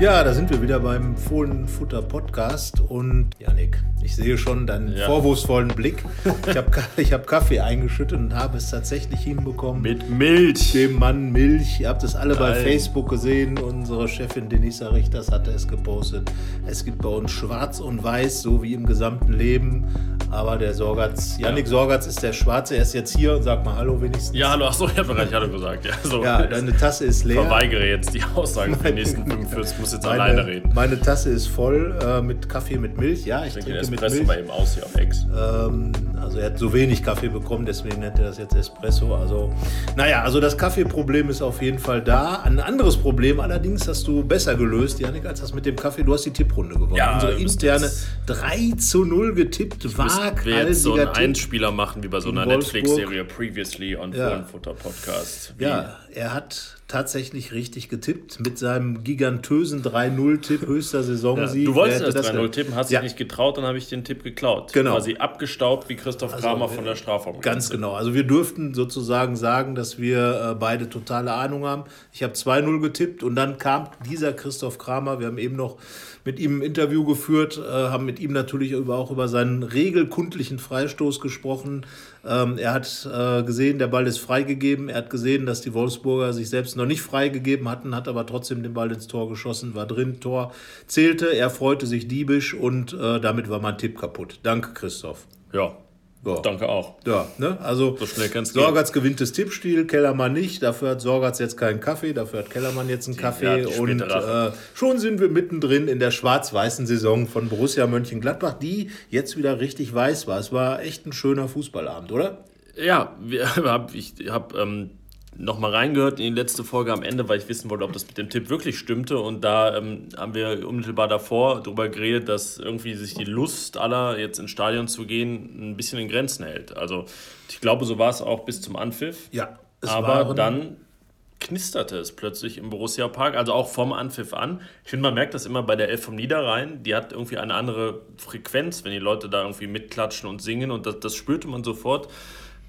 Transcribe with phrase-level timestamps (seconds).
[0.00, 5.06] Ja, da sind wir wieder beim Fohlenfutter Podcast und Janik, ich sehe schon deinen Ja.
[5.06, 6.04] vorwurfsvollen Blick.
[6.48, 9.82] Ich habe ich hab Kaffee eingeschüttet und habe es tatsächlich hinbekommen.
[9.82, 10.70] Mit Milch.
[10.70, 11.80] dem Mann Milch.
[11.80, 12.62] Ihr habt es alle bei Geil.
[12.62, 13.58] Facebook gesehen.
[13.58, 16.30] Unsere Chefin Denisa Richters hatte es gepostet.
[16.64, 19.84] Es gibt bei uns schwarz und weiß, so wie im gesamten Leben.
[20.30, 22.76] Aber der Sorgatz, Yannick Sorgatz ist der Schwarze.
[22.76, 24.36] Er ist jetzt hier und sagt mal Hallo wenigstens.
[24.38, 25.86] Ja, hallo, achso, ich habe bereits Hallo gesagt.
[25.86, 26.22] Ja, so.
[26.22, 27.42] Ja, deine Tasse ist ich leer.
[27.42, 29.76] verweigere jetzt die Aussagen für die nächsten 45.
[29.78, 30.70] Ich muss jetzt Meine, alleine reden.
[30.74, 33.24] meine Tasse ist voll äh, mit Kaffee mit Milch.
[33.26, 34.26] Ja, ich Ich trinke trinke mit Espresso Milch.
[34.26, 35.24] mal eben aus hier auf Ex.
[35.36, 39.14] Ähm, also er hat so wenig Kaffee bekommen, deswegen nennt er das jetzt Espresso.
[39.14, 39.52] Also,
[39.96, 42.42] naja, also das Kaffeeproblem ist auf jeden Fall da.
[42.42, 46.02] Ein anderes Problem allerdings hast du besser gelöst, Janik, als das mit dem Kaffee.
[46.04, 46.94] Du hast die Tipprunde gewonnen.
[46.96, 49.98] Ja, Unsere interne jetzt- 3 zu 0 getippt, Müssen
[50.44, 51.16] wir jetzt so einen Tipp.
[51.16, 52.44] Einspieler machen wie bei so einer.
[52.46, 54.28] Netflix-Serie Previously on Ja.
[54.30, 55.54] Fohlenfutter Podcast.
[55.58, 61.66] Wie- Ja, er hat tatsächlich richtig getippt mit seinem gigantösen 3-0-Tipp, höchster Ja, Saisonsieg.
[61.66, 63.00] du wolltest das hätte 3-0 tippen, hast ja.
[63.00, 64.72] dich nicht getraut, dann habe ich den Tipp geklaut.
[64.72, 64.94] Genau.
[64.94, 67.42] Quasi abgestaubt wie Christoph Kramer von der Strafraum.
[67.42, 67.92] Ganz genau.
[67.92, 71.84] Also wir dürften sozusagen sagen, dass wir äh, beide totale Ahnung haben.
[72.10, 75.20] Ich habe 2-0 getippt und dann kam dieser Christoph Kramer.
[75.20, 75.76] Wir haben eben noch
[76.28, 81.20] mit ihm ein Interview geführt, äh, haben mit ihm natürlich auch über seinen regelkundlichen Freistoß
[81.20, 81.86] gesprochen.
[82.22, 84.90] Ähm, er hat äh, gesehen, der Ball ist freigegeben.
[84.90, 88.62] Er hat gesehen, dass die Wolfsburger sich selbst noch nicht freigegeben hatten, hat aber trotzdem
[88.62, 90.52] den Ball ins Tor geschossen, war drin, Tor
[90.86, 91.34] zählte.
[91.34, 94.40] Er freute sich diebisch und äh, damit war mein Tipp kaputt.
[94.42, 95.26] Danke, Christoph.
[95.54, 95.78] Ja,
[96.24, 96.40] Ja.
[96.40, 96.96] danke auch.
[97.06, 97.58] Ja, ne?
[97.60, 98.62] Also So schnell kann's gehen.
[98.62, 100.62] Sorgatz gewinnt das Tippspiel, Kellermann nicht.
[100.62, 103.44] Dafür hat Sorgatz jetzt keinen Kaffee, dafür hat Kellermann jetzt einen Kaffee.
[103.44, 108.54] ja, die und äh, schon sind wir mittendrin in der schwarz-weißen Saison von Borussia Mönchengladbach,
[108.54, 110.38] die jetzt wieder richtig weiß war.
[110.38, 112.44] Es war echt ein schöner Fußballabend, oder?
[112.76, 114.90] Ja, wir, hab, ich habe ähm,
[115.38, 118.06] noch mal reingehört in die letzte Folge am Ende, weil ich wissen wollte, ob das
[118.06, 119.18] mit dem Tipp wirklich stimmte.
[119.20, 124.18] Und da ähm, haben wir unmittelbar davor darüber geredet, dass irgendwie sich die Lust aller,
[124.18, 126.76] jetzt ins Stadion zu gehen, ein bisschen in Grenzen hält.
[126.76, 127.04] Also
[127.48, 129.28] ich glaube, so war es auch bis zum Anpfiff.
[129.30, 129.58] Ja.
[129.86, 130.76] Aber dann
[131.40, 134.60] knisterte es plötzlich im Borussia Park, also auch vom Anpfiff an.
[134.84, 137.54] Ich finde, man merkt das immer bei der Elf vom Niederrhein, die hat irgendwie eine
[137.54, 141.62] andere Frequenz, wenn die Leute da irgendwie mitklatschen und singen und das, das spürte man
[141.62, 142.08] sofort.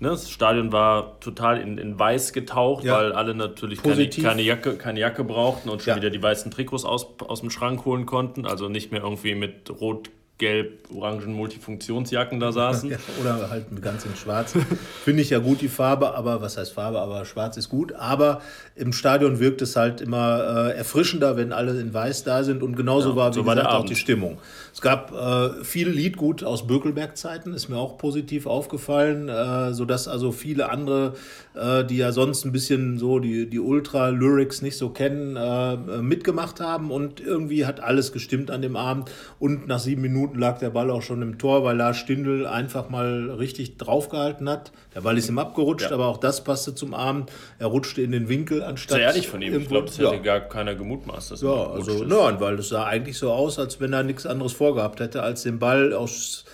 [0.01, 2.95] Ne, das Stadion war total in, in weiß getaucht, Ja.
[2.97, 5.95] weil alle natürlich keine, keine, Jacke, keine Jacke brauchten und schon Ja.
[5.97, 8.45] wieder die weißen Trikots aus, aus dem Schrank holen konnten.
[8.45, 12.89] Also nicht mehr irgendwie mit rot, gelb, orangen Multifunktionsjacken da saßen.
[12.91, 14.53] Ja, oder halt ganz in Schwarz.
[15.03, 17.91] Finde ich ja gut, die Farbe, aber was heißt Farbe, aber Schwarz ist gut.
[17.91, 18.41] Aber
[18.75, 22.63] im Stadion wirkt es halt immer äh, erfrischender, wenn alle in Weiß da sind.
[22.63, 24.37] Und genauso war, wie so gesagt, auch die Stimmung.
[24.79, 30.31] Es gab äh, viel Liedgut aus Bökelberg-Zeiten, ist mir auch positiv aufgefallen, äh, sodass also
[30.31, 31.15] viele andere,
[31.53, 36.61] äh, die ja sonst ein bisschen so die, die Ultra-Lyrics nicht so kennen, äh, mitgemacht
[36.61, 36.91] haben.
[36.91, 39.11] Und irgendwie hat alles gestimmt an dem Abend.
[39.37, 42.87] Und nach sieben Minuten lag der Ball auch schon im Tor, weil Lars Stindl einfach
[42.87, 44.71] mal richtig draufgehalten hat.
[44.95, 45.95] Der Ball ist ihm abgerutscht, Ja.
[45.95, 47.29] aber auch das passte zum Abend.
[47.57, 48.95] Er rutschte in den Winkel anstatt.
[48.95, 49.59] Sehr ehrlich von ihm.
[49.59, 50.09] Ich glaube, das ja.
[50.09, 51.31] hätte gar keiner gemutmaßt.
[51.31, 54.53] dass Ja, also nein, weil es sah eigentlich so aus, als wenn er nichts anderes
[54.69, 56.45] vorgehabt hätte, als den Ball aus,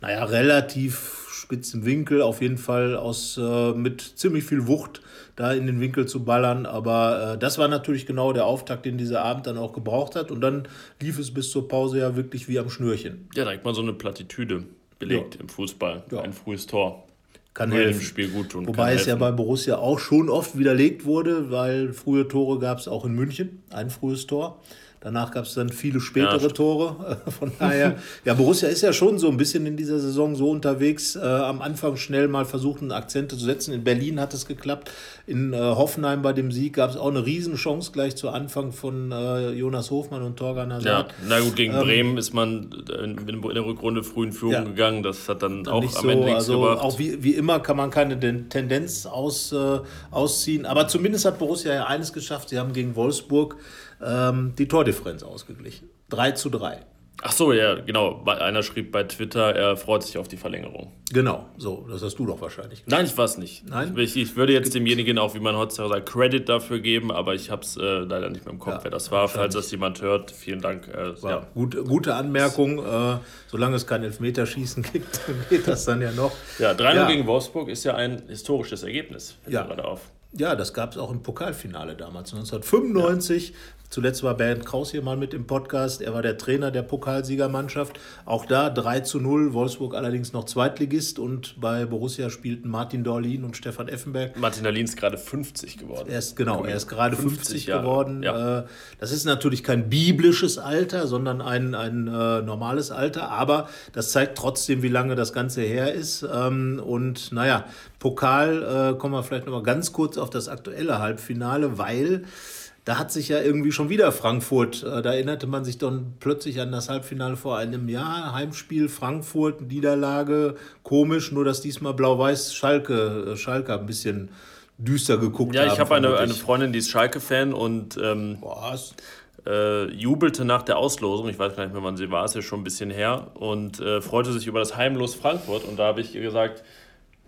[0.00, 5.02] naja, relativ spitzem Winkel, auf jeden Fall aus äh, mit ziemlich viel Wucht
[5.36, 6.64] da in den Winkel zu ballern.
[6.66, 10.30] Aber äh, das war natürlich genau der Auftakt, den dieser Abend dann auch gebraucht hat.
[10.30, 10.68] Und dann
[11.00, 13.28] lief es bis zur Pause ja wirklich wie am Schnürchen.
[13.34, 14.62] Ja, direkt mal so eine Plattitüde
[15.00, 15.40] belegt Ja.
[15.40, 16.04] im Fußball.
[16.12, 16.20] Ja.
[16.20, 17.04] Ein frühes Tor.
[17.52, 18.02] Kann Würde helfen.
[18.02, 18.66] Spiel gut tun.
[18.66, 22.88] Wobei es ja bei Borussia auch schon oft widerlegt wurde, weil frühe Tore gab es
[22.88, 24.60] auch in München, ein frühes Tor.
[25.04, 26.56] Danach gab es dann viele spätere stimmt.
[26.56, 27.18] Tore.
[27.38, 31.14] Von daher, ja, Borussia ist ja schon so ein bisschen in dieser Saison so unterwegs.
[31.14, 33.74] Äh, am Anfang schnell mal versuchen, Akzente zu setzen.
[33.74, 34.90] In Berlin hat es geklappt.
[35.26, 39.12] In äh, Hoffenheim bei dem Sieg gab es auch eine Riesenchance gleich zu Anfang von
[39.12, 41.14] äh, Jonas Hofmann und Torgan Ja, Hazard.
[41.28, 42.70] na gut, gegen Bremen ist man
[43.02, 44.68] in, in der Rückrunde früh in Führung Ähm, Ja.
[44.70, 45.02] gegangen.
[45.02, 46.80] Das hat dann auch nicht am so, Ende nichts also gebracht.
[46.80, 49.80] auch wie, wie immer kann man keine Den- Tendenz aus, äh,
[50.10, 50.64] ausziehen.
[50.64, 52.48] Aber zumindest hat Borussia ja eines geschafft.
[52.48, 53.56] Sie haben gegen Wolfsburg
[54.04, 55.88] ähm, die Tordifferenz ausgeglichen.
[56.10, 56.80] 3 zu 3.
[57.22, 58.24] Ach so, ja, genau.
[58.24, 60.92] Einer schrieb bei Twitter, er freut sich auf die Verlängerung.
[61.12, 62.90] Genau, so, das hast du doch wahrscheinlich gesagt.
[62.90, 63.66] Nein, ich weiß nicht.
[63.68, 63.96] Nein?
[63.96, 67.50] Ich, ich würde jetzt demjenigen auch, wie man heutzutage sagt, Credit dafür geben, aber ich
[67.52, 69.28] habe es äh, leider nicht mehr im Kopf, Ja, wer das war.
[69.28, 70.88] Falls das jemand hört, vielen Dank.
[70.88, 71.46] Äh, War ja.
[71.54, 72.84] gut, gute Anmerkung.
[72.84, 76.32] Äh, solange es kein Elfmeterschießen gibt, geht das dann ja noch.
[76.58, 77.06] Ja, 3-0 Ja.
[77.06, 79.36] gegen Wolfsburg ist ja ein historisches Ergebnis.
[79.48, 79.62] Ja.
[79.62, 80.00] gerade auf.
[80.36, 83.54] Ja, das gab es auch im Pokalfinale damals, 1995.
[83.94, 86.02] Zuletzt war Bernd Kraus hier mal mit im Podcast.
[86.02, 88.00] Er war der Trainer der Pokalsiegermannschaft.
[88.24, 89.52] Auch da 3 zu 0.
[89.52, 91.20] Wolfsburg allerdings noch Zweitligist.
[91.20, 94.36] Und bei Borussia spielten Martin Dorlin und Stefan Effenberg.
[94.36, 96.08] Martin Dorlin ist gerade 50 geworden.
[96.08, 98.24] Er ist, genau, er ist gerade 50, 50 geworden.
[98.24, 98.62] Ja.
[98.62, 98.64] Äh,
[98.98, 103.30] das ist natürlich kein biblisches Alter, sondern ein, ein äh, normales Alter.
[103.30, 106.26] Aber das zeigt trotzdem, wie lange das Ganze her ist.
[106.34, 107.64] Ähm, und naja,
[108.00, 112.24] Pokal äh, kommen wir vielleicht noch mal ganz kurz auf das aktuelle Halbfinale, weil
[112.84, 116.60] da hat sich ja irgendwie schon wieder Frankfurt, äh, da erinnerte man sich dann plötzlich
[116.60, 123.32] an das Halbfinale vor einem Jahr, Heimspiel Frankfurt, Niederlage, komisch, nur dass diesmal Blau-Weiß Schalke,
[123.32, 124.28] äh, Schalke ein bisschen
[124.76, 128.38] düster geguckt Ja, ich habe eine, eine Freundin, die ist Schalke-Fan und ähm,
[129.46, 132.42] äh, jubelte nach der Auslosung, ich weiß gar nicht mehr, wann sie war, ist ja
[132.42, 135.64] schon ein bisschen her, und äh, freute sich über das Heimlos Frankfurt.
[135.64, 136.64] Und da habe ich ihr gesagt,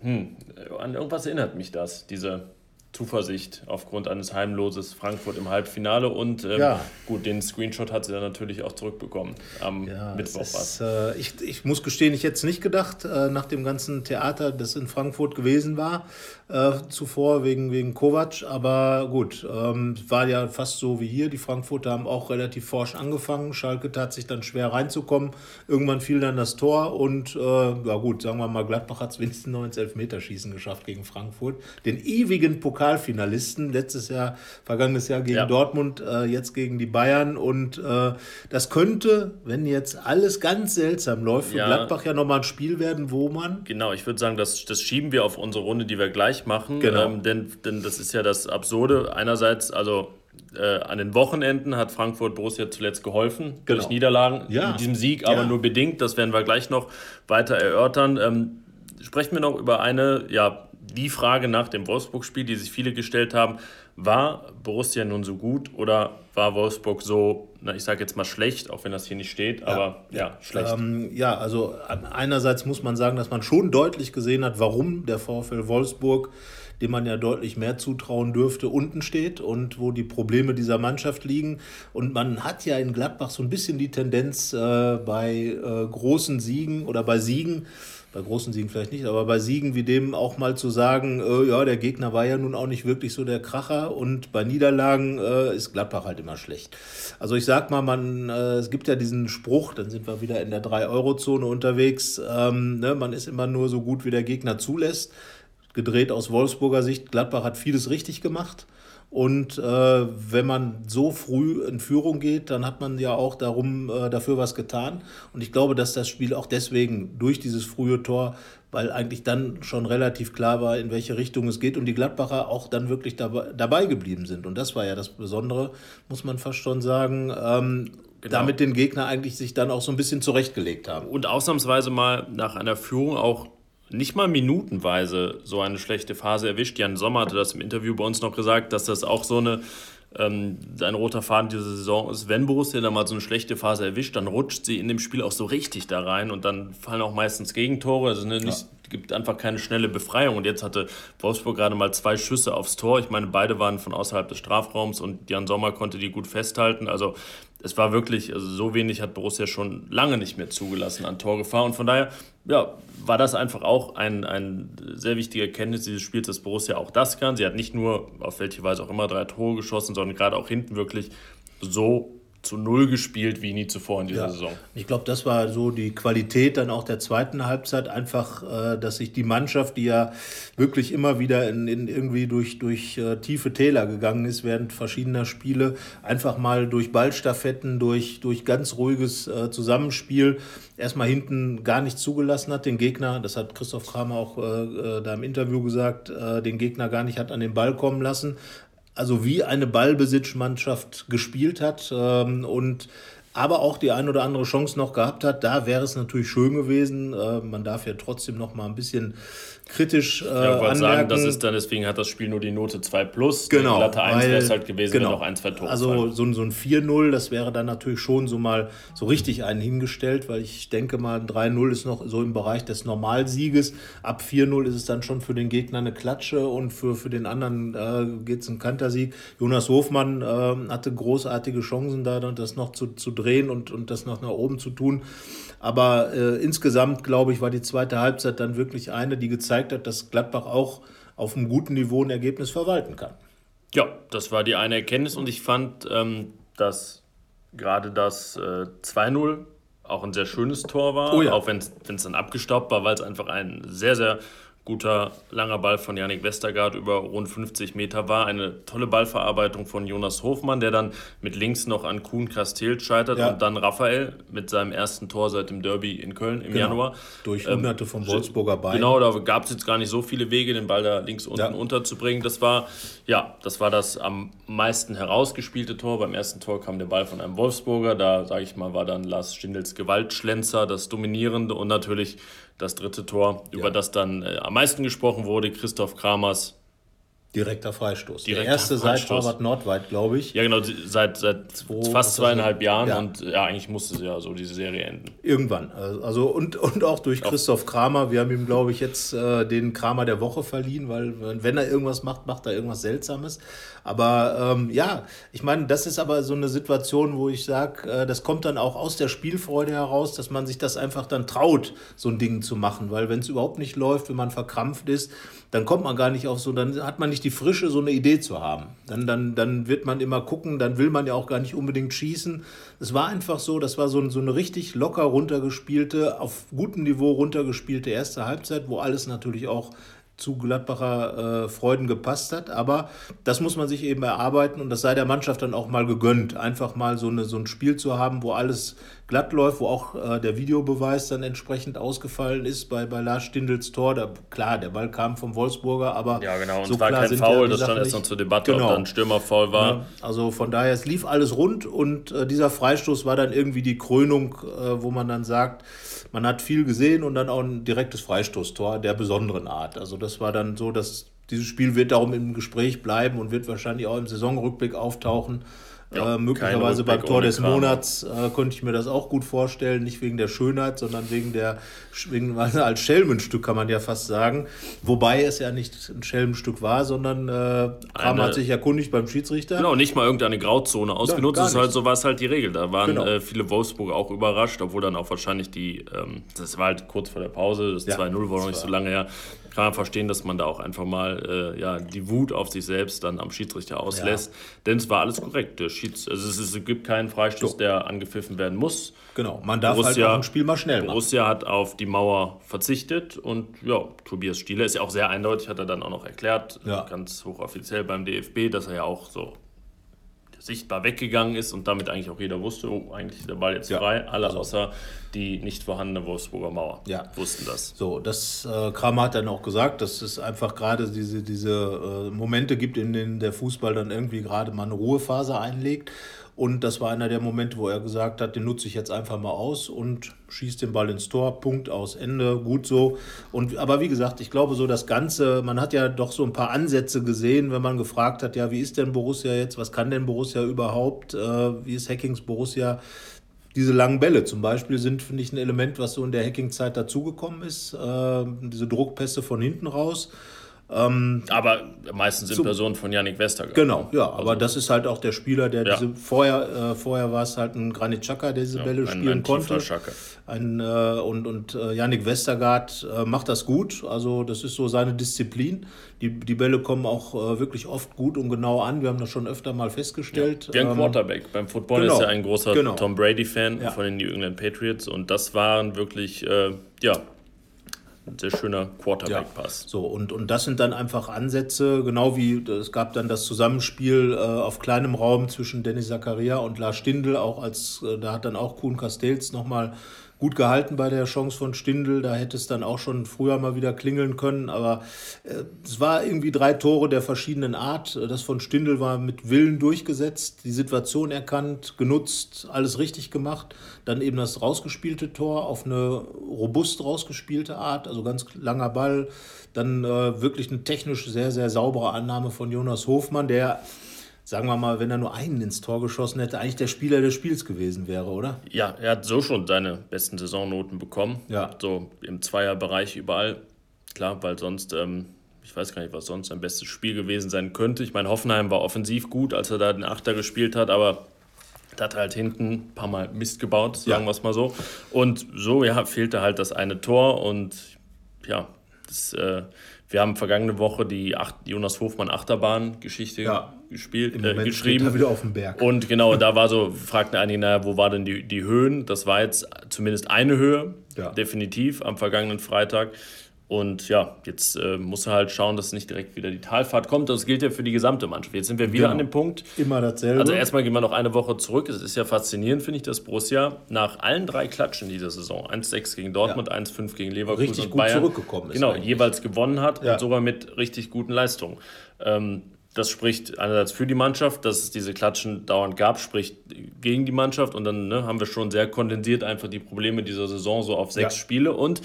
[0.01, 0.35] hm,
[0.77, 2.49] an irgendwas erinnert mich das, diese
[2.93, 6.09] Zuversicht aufgrund eines heimloses Frankfurt im Halbfinale.
[6.09, 6.79] Und ähm, ja.
[7.05, 10.41] gut, den Screenshot hat sie dann natürlich auch zurückbekommen am ja, Mittwoch.
[10.41, 14.03] Ist, äh, ich, ich muss gestehen, ich hätte es nicht gedacht, äh, nach dem ganzen
[14.03, 16.07] Theater, das in Frankfurt gewesen war,
[16.49, 18.43] äh, zuvor wegen, wegen Kovac.
[18.47, 21.29] Aber gut, ähm, war ja fast so wie hier.
[21.29, 23.53] Die Frankfurter haben auch relativ forsch angefangen.
[23.53, 25.31] Schalke tat sich dann schwer reinzukommen.
[25.67, 29.19] Irgendwann fiel dann das Tor und äh, ja gut, sagen wir mal, Gladbach hat es
[29.19, 31.55] wenigstens noch ins Elfmeterschießen geschafft gegen Frankfurt.
[31.85, 33.73] Den ewigen Pokal Pokalfinalisten.
[33.73, 35.45] Letztes Jahr, vergangenes Jahr gegen ja.
[35.45, 37.37] Dortmund, äh, jetzt gegen die Bayern.
[37.37, 38.13] Und äh,
[38.49, 41.67] das könnte, wenn jetzt alles ganz seltsam läuft, für ja.
[41.67, 43.63] Gladbach ja nochmal ein Spiel werden, wo man.
[43.63, 46.79] Genau, ich würde sagen, das, das schieben wir auf unsere Runde, die wir gleich machen.
[46.79, 47.05] Genau.
[47.05, 49.15] Ähm, denn, denn das ist ja das Absurde.
[49.15, 50.13] Einerseits, also
[50.55, 53.79] äh, an den Wochenenden hat Frankfurt Borussia zuletzt geholfen genau.
[53.79, 54.71] durch Niederlagen ja.
[54.71, 55.45] mit diesem Sieg, aber ja.
[55.45, 56.01] nur bedingt.
[56.01, 56.87] Das werden wir gleich noch
[57.27, 58.17] weiter erörtern.
[58.17, 58.63] Ähm,
[59.01, 63.33] sprechen wir noch über eine ja, die Frage nach dem Wolfsburg-Spiel, die sich viele gestellt
[63.33, 63.57] haben,
[63.95, 68.69] war Borussia nun so gut oder war Wolfsburg so, na, ich sage jetzt mal schlecht,
[68.69, 70.71] auch wenn das hier nicht steht, aber ja, ja schlecht.
[70.71, 71.75] Ähm, ja, also
[72.11, 76.29] einerseits muss man sagen, dass man schon deutlich gesehen hat, warum der VfL Wolfsburg,
[76.79, 81.25] dem man ja deutlich mehr zutrauen dürfte, unten steht und wo die Probleme dieser Mannschaft
[81.25, 81.57] liegen.
[81.91, 86.39] Und man hat ja in Gladbach so ein bisschen die Tendenz äh, bei äh, großen
[86.39, 87.65] Siegen oder bei Siegen,
[88.17, 91.49] bei großen Siegen vielleicht nicht, aber bei Siegen wie dem auch mal zu sagen, äh,
[91.49, 95.19] ja, der Gegner war ja nun auch nicht wirklich so der Kracher und bei Niederlagen
[95.19, 96.75] äh, ist Gladbach halt immer schlecht.
[97.19, 100.41] Also ich sag mal, man, äh, es gibt ja diesen Spruch, dann sind wir wieder
[100.41, 104.57] in der 3-Euro-Zone unterwegs, ähm, ne, man ist immer nur so gut, wie der Gegner
[104.57, 105.13] zulässt.
[105.75, 108.65] Gedreht aus Wolfsburger Sicht, Gladbach hat vieles richtig gemacht.
[109.17, 113.89] Und äh, wenn man so früh in Führung geht, dann hat man ja auch darum,
[113.89, 115.01] äh, dafür was getan.
[115.33, 118.35] Und ich glaube, dass das Spiel auch deswegen durch dieses frühe Tor,
[118.69, 122.47] weil eigentlich dann schon relativ klar war, in welche Richtung es geht und die Gladbacher
[122.47, 124.45] auch dann wirklich dabei, dabei geblieben sind.
[124.45, 125.71] Und das war ja das Besondere,
[126.09, 127.33] muss man fast schon sagen.
[127.35, 128.39] Ähm, Genau.
[128.39, 131.07] damit den Gegner eigentlich sich dann auch so ein bisschen zurechtgelegt haben.
[131.07, 133.47] Und ausnahmsweise mal nach einer Führung auch
[133.89, 136.77] nicht mal minutenweise so eine schlechte Phase erwischt.
[136.79, 139.61] Jan Sommer hatte das im Interview bei uns noch gesagt, dass das auch so eine
[140.15, 143.85] ähm, ein roter Faden dieser Saison ist, wenn Borussia dann mal so eine schlechte Phase
[143.85, 147.01] erwischt, dann rutscht sie in dem Spiel auch so richtig da rein und dann fallen
[147.01, 148.09] auch meistens Gegentore.
[148.09, 148.67] Also ne, nicht, ja.
[148.89, 150.37] Gibt einfach keine schnelle Befreiung.
[150.37, 150.87] Und jetzt hatte
[151.19, 152.99] Wolfsburg gerade mal zwei Schüsse aufs Tor.
[152.99, 156.87] Ich meine, beide waren von außerhalb des Strafraums und Jan Sommer konnte die gut festhalten.
[156.87, 157.15] Also
[157.61, 161.63] es war wirklich, also so wenig hat Borussia schon lange nicht mehr zugelassen an Torgefahr.
[161.63, 162.09] Und von daher,
[162.45, 162.73] ja,
[163.05, 167.19] war das einfach auch ein, ein sehr wichtiger Kenntnis dieses Spiels, dass Borussia auch das
[167.19, 167.35] kann.
[167.35, 170.47] Sie hat nicht nur, auf welche Weise auch immer, drei Tore geschossen, sondern gerade auch
[170.47, 171.09] hinten wirklich
[171.61, 174.29] so zu Null gespielt wie nie zuvor in dieser ja.
[174.29, 174.51] Saison.
[174.73, 177.87] Ich glaube, das war so die Qualität dann auch der zweiten Halbzeit.
[177.87, 180.13] Einfach, äh, dass sich die Mannschaft, die ja
[180.55, 185.25] wirklich immer wieder in, in irgendwie durch, durch äh, tiefe Täler gegangen ist während verschiedener
[185.25, 190.37] Spiele, einfach mal durch Ballstaffetten, durch, durch ganz ruhiges äh, Zusammenspiel
[190.77, 195.01] erstmal hinten gar nicht zugelassen hat, den Gegner, das hat Christoph Kramer auch äh, äh,
[195.01, 198.37] da im Interview gesagt, äh, den Gegner gar nicht hat an den Ball kommen lassen,
[198.97, 202.89] also wie eine Ballbesitzmannschaft gespielt hat ähm, und
[203.37, 206.55] aber auch die ein oder andere Chance noch gehabt hat, da wäre es natürlich schön
[206.55, 207.13] gewesen.
[207.13, 209.13] Äh, man darf ja trotzdem noch mal ein bisschen
[209.67, 210.77] kritisch äh, ja, ich anmerken.
[210.79, 213.49] sagen, das ist dann, deswegen hat das Spiel nur die Note 2 plus.
[213.49, 213.75] Genau.
[213.75, 215.09] Die Latte 1 wäre es halt gewesen, genau.
[215.09, 218.27] wenn noch ein, zwei Tore Also so, so ein 4-0, das wäre dann natürlich schon
[218.27, 222.33] so mal so richtig einen hingestellt, weil ich denke mal, 3-0 ist noch so im
[222.33, 223.73] Bereich des Normalsieges.
[224.01, 227.25] Ab 4-0 ist es dann schon für den Gegner eine Klatsche und für, für den
[227.25, 229.13] anderen äh, geht es ein Kantersieg.
[229.39, 234.05] Jonas Hofmann äh, hatte großartige Chancen da, das noch zu, zu drehen und, und das
[234.05, 235.03] noch nach oben zu tun.
[235.59, 239.87] Aber äh, insgesamt, glaube ich, war die zweite Halbzeit dann wirklich eine, die gezeigt hat,
[239.87, 240.81] dass Gladbach auch
[241.15, 243.13] auf einem guten Niveau ein Ergebnis verwalten kann.
[243.73, 247.03] Ja, das war die eine Erkenntnis und ich fand, ähm, dass
[247.53, 249.39] gerade das äh, 2-0
[249.83, 251.31] auch ein sehr schönes Tor war, oh ja.
[251.31, 251.71] auch wenn es
[252.03, 254.19] dann abgestaubt war, weil es einfach ein sehr, sehr
[254.67, 258.25] guter langer Ball von Yannick Westergaard über rund 50 Meter war.
[258.25, 263.17] Eine tolle Ballverarbeitung von Jonas Hofmann, der dann mit links noch an Kuhn Castells scheitert
[263.17, 263.29] ja.
[263.29, 266.67] und dann Raphael mit seinem ersten Tor seit dem Derby in Köln im genau.
[266.67, 266.95] Januar.
[267.23, 268.81] Durch hunderte ähm, von Wolfsburger Beinen.
[268.81, 271.39] Genau, da gab es jetzt gar nicht so viele Wege, den Ball da links unten
[271.39, 271.47] ja.
[271.51, 272.21] unterzubringen.
[272.21, 272.67] Das war,
[273.05, 275.99] ja, das war das am meisten herausgespielte Tor.
[275.99, 277.95] Beim ersten Tor kam der Ball von einem Wolfsburger.
[277.95, 282.17] Da, sage ich mal, war dann Lars Stindels Gewaltschlenzer das Dominierende und natürlich
[282.57, 283.59] das dritte Tor, ja.
[283.59, 286.59] über das dann äh, am meisten gesprochen wurde, Christoph Kramers
[287.37, 288.23] Direkter Freistoß.
[288.23, 289.07] Direkter der erste Freistoß.
[289.09, 290.33] seit Harvard Nordweit, glaube ich.
[290.33, 292.97] Ja, genau, seit, seit Zwei, fast zweieinhalb Jahren ja.
[292.97, 295.11] und ja, eigentlich musste es ja so diese Serie enden.
[295.21, 295.71] Irgendwann.
[295.71, 298.11] Also und, und auch durch Christoph Kramer.
[298.11, 301.69] Wir haben ihm, glaube ich, jetzt äh, den Kramer der Woche verliehen, weil wenn er
[301.69, 303.37] irgendwas macht, macht er irgendwas Seltsames.
[303.83, 308.05] Aber ähm, ja, ich meine, das ist aber so eine Situation, wo ich sage, äh,
[308.05, 311.73] das kommt dann auch aus der Spielfreude heraus, dass man sich das einfach dann traut,
[311.95, 312.91] so ein Ding zu machen.
[312.91, 315.11] Weil wenn es überhaupt nicht läuft, wenn man verkrampft ist,
[315.51, 317.91] dann kommt man gar nicht auf so, dann hat man nicht die Frische, so eine
[317.91, 318.65] Idee zu haben.
[318.85, 321.93] Dann, dann, dann wird man immer gucken, dann will man ja auch gar nicht unbedingt
[321.93, 322.43] schießen.
[322.79, 327.11] Es war einfach so, das war so, so eine richtig locker runtergespielte, auf gutem Niveau
[327.11, 329.71] runtergespielte erste Halbzeit, wo alles natürlich auch
[330.17, 332.49] zu Gladbacher äh, Freuden gepasst hat.
[332.49, 332.89] Aber
[333.23, 336.35] das muss man sich eben erarbeiten und das sei der Mannschaft dann auch mal gegönnt,
[336.35, 338.75] einfach mal so, eine, so ein Spiel zu haben, wo alles
[339.07, 343.71] glatt läuft, wo auch äh, der Videobeweis dann entsprechend ausgefallen ist bei, bei Lars Stindels
[343.71, 343.95] Tor.
[343.95, 347.47] Da, klar, der Ball kam vom Wolfsburger, aber ja genau, und so war kein Foul,
[347.47, 348.65] das stand erst noch zur Debatte, genau.
[348.65, 349.67] ob dann Stürmerfoul war.
[349.67, 353.61] Ja, also von daher, es lief alles rund und äh, dieser Freistoß war dann irgendwie
[353.61, 355.63] die Krönung, äh, wo man dann sagt,
[356.11, 359.77] man hat viel gesehen und dann auch ein direktes Freistoßtor der besonderen Art.
[359.77, 363.47] Also das war dann so, dass dieses Spiel wird darum im Gespräch bleiben und wird
[363.47, 365.43] wahrscheinlich auch im Saisonrückblick auftauchen.
[365.95, 369.83] Ja, äh, möglicherweise beim Tor des Monats äh, könnte ich mir das auch gut vorstellen,
[369.83, 371.59] nicht wegen der Schönheit, sondern wegen der,
[372.09, 374.47] wegen, als Schelmenstück kann man ja fast sagen.
[374.83, 379.57] Wobei es ja nicht ein Schelmenstück war, sondern äh, Kram hat sich erkundigt beim Schiedsrichter.
[379.57, 381.39] Genau, nicht mal irgendeine Grauzone ausgenutzt.
[381.39, 382.51] Ja, ist halt, so war es halt die Regel.
[382.51, 383.05] Da waren genau.
[383.05, 387.09] äh, viele Wolfsburger auch überrascht, obwohl dann auch wahrscheinlich die, ähm, das war halt kurz
[387.09, 389.07] vor der Pause, das ja, 2-0 war noch nicht so lange her
[389.57, 392.63] kann man verstehen, dass man da auch einfach mal äh, ja, die Wut auf sich
[392.63, 394.31] selbst dann am Schiedsrichter auslässt.
[394.67, 395.59] Denn es war alles korrekt.
[395.59, 397.57] Der Schieds also es, ist, es gibt keinen Freistoß, so.
[397.57, 398.93] der angepfiffen werden muss.
[399.15, 400.87] Genau, man darf Borussia, halt auch ein Spiel mal schnell machen.
[400.87, 405.49] Borussia hat auf die Mauer verzichtet und ja, Tobias Stieler ist ja auch sehr eindeutig,
[405.49, 406.85] hat er dann auch noch erklärt, ja.
[406.89, 409.33] ganz hochoffiziell beim DFB, dass er ja auch so
[410.47, 413.69] sichtbar weggegangen ist und damit eigentlich auch jeder wusste, oh, eigentlich ist der Ball jetzt
[413.69, 413.77] ja.
[413.77, 414.07] frei.
[414.07, 414.39] Alle also.
[414.39, 414.71] außer
[415.13, 417.05] die nicht vorhandene Wolfsburger Mauer ja.
[417.15, 417.73] wussten das.
[417.75, 422.15] So, das äh, Kramer hat dann auch gesagt, dass es einfach gerade diese, diese äh,
[422.15, 425.91] Momente gibt, in denen der Fußball dann irgendwie gerade mal eine Ruhephase einlegt.
[426.37, 429.19] Und das war einer der Momente, wo er gesagt hat, den nutze ich jetzt einfach
[429.19, 432.99] mal aus und schießt den Ball ins Tor, Punkt aus Ende, gut so.
[433.31, 436.33] Und aber wie gesagt, ich glaube so das Ganze, man hat ja doch so ein
[436.33, 439.89] paar Ansätze gesehen, wenn man gefragt hat, ja, wie ist denn Borussia jetzt, was kann
[439.89, 442.81] denn Borussia überhaupt, äh, wie ist Hackings Borussia?
[443.55, 446.77] Diese langen Bälle zum Beispiel sind, finde ich, ein Element, was so in der Hacking-Zeit
[446.77, 447.73] dazugekommen ist.
[447.73, 450.11] Äh, diese Druckpässe von hinten raus.
[450.69, 451.61] Ähm, aber
[451.93, 453.55] meistens in Person von Yannick Westergaard.
[453.55, 455.77] Genau, ja, aber also, das ist halt auch der Spieler, der ja.
[455.77, 458.87] diese vorher, äh, vorher war es halt ein Granit Xhaka, der diese ja, Bälle ein,
[458.87, 459.59] spielen ein konnte.
[460.25, 460.63] Ein, äh,
[460.99, 465.65] und und äh, Yannick Westergaard äh, macht das gut, also das ist so seine Disziplin.
[466.01, 468.81] Die, die Bälle kommen auch äh, wirklich oft gut und genau an.
[468.81, 470.47] Wir haben das schon öfter mal festgestellt.
[470.47, 471.31] Ja, wie ein ähm, Quarterback.
[471.31, 472.73] Beim Football genau, ist er ein großer genau.
[472.73, 476.51] Tom Brady-Fan von den New England Patriots und das waren wirklich, äh,
[476.83, 477.01] ja,
[478.07, 479.63] ein sehr schöner Quarterback-Pass.
[479.63, 483.25] Ja, so, und, und das sind dann einfach Ansätze, genau wie es gab dann das
[483.25, 488.13] Zusammenspiel äh, auf kleinem Raum zwischen Dennis Zakaria und Lars Stindl, auch als, äh, da
[488.13, 489.73] hat dann auch Kuhn Castells nochmal
[490.19, 492.01] gut gehalten bei der Chance von Stindl.
[492.01, 494.49] Da hätte es dann auch schon früher mal wieder klingeln können.
[494.49, 494.83] Aber
[495.23, 497.95] äh, es war irgendwie drei Tore der verschiedenen Art.
[497.95, 503.55] Das von Stindl war mit Willen durchgesetzt, die Situation erkannt, genutzt, alles richtig gemacht.
[503.85, 509.07] Dann eben das rausgespielte Tor auf eine robust rausgespielte Art, also ganz langer Ball.
[509.53, 513.61] Dann äh, wirklich eine technisch sehr, sehr saubere Annahme von Jonas Hofmann, der
[514.27, 517.13] sagen wir mal, wenn er nur einen ins Tor geschossen hätte, eigentlich der Spieler des
[517.13, 518.41] Spiels gewesen wäre, oder?
[518.51, 521.21] Ja, er hat so schon seine besten Saisonnoten bekommen.
[521.29, 521.51] Ja.
[521.61, 523.37] So im Zweierbereich überall.
[523.95, 525.05] Klar, weil sonst, ähm,
[525.45, 527.83] ich weiß gar nicht, was sonst sein bestes Spiel gewesen sein könnte.
[527.83, 531.07] Ich meine, Hoffenheim war offensiv gut, als er da den Achter gespielt hat, aber
[531.77, 534.07] da hat er halt hinten ein paar Mal Mist gebaut, sagen ja.
[534.07, 534.53] wir es mal so.
[534.91, 537.55] Und so ja, fehlte halt das eine Tor und
[538.27, 538.49] ja,
[538.87, 539.43] Das, äh,
[539.89, 543.53] wir haben vergangene Woche die Acht, Jonas Hofmann Achterbahn-Geschichte Ja.
[543.69, 544.85] gespielt, äh, geschrieben.
[544.85, 545.61] er wieder auf dem Berg.
[545.61, 548.85] Und genau, da war so, fragten einige, naja, wo war denn die, die Höhen?
[548.85, 551.11] Das war jetzt zumindest eine Höhe, Ja.
[551.11, 552.91] definitiv, am vergangenen Freitag.
[553.49, 557.07] Und ja, jetzt äh, muss er halt schauen, dass nicht direkt wieder die Talfahrt kommt.
[557.07, 558.35] Das gilt ja für die gesamte Mannschaft.
[558.35, 558.91] Jetzt sind wir wieder Genau.
[558.91, 559.45] an dem Punkt.
[559.55, 560.19] Immer dasselbe.
[560.19, 561.69] Also erstmal gehen wir noch eine Woche zurück.
[561.69, 565.95] Es ist ja faszinierend, finde ich, dass Borussia nach allen drei Klatschen dieser Saison, 1-6
[565.95, 568.85] gegen Dortmund, 1-5 gegen Leverkusen Richtig und gut Bayern, zurückgekommen ist genau, eigentlich.
[568.85, 569.93] jeweils gewonnen hat Ja.
[569.93, 571.55] und sogar mit richtig guten Leistungen.
[572.03, 572.41] Ähm,
[572.73, 576.35] das spricht einerseits für die Mannschaft, dass es diese Klatschen dauernd gab, spricht
[576.81, 580.27] gegen die Mannschaft und dann ne, haben wir schon sehr kondensiert einfach die Probleme dieser
[580.27, 581.19] Saison so auf sechs Ja.
[581.21, 581.81] Spiele und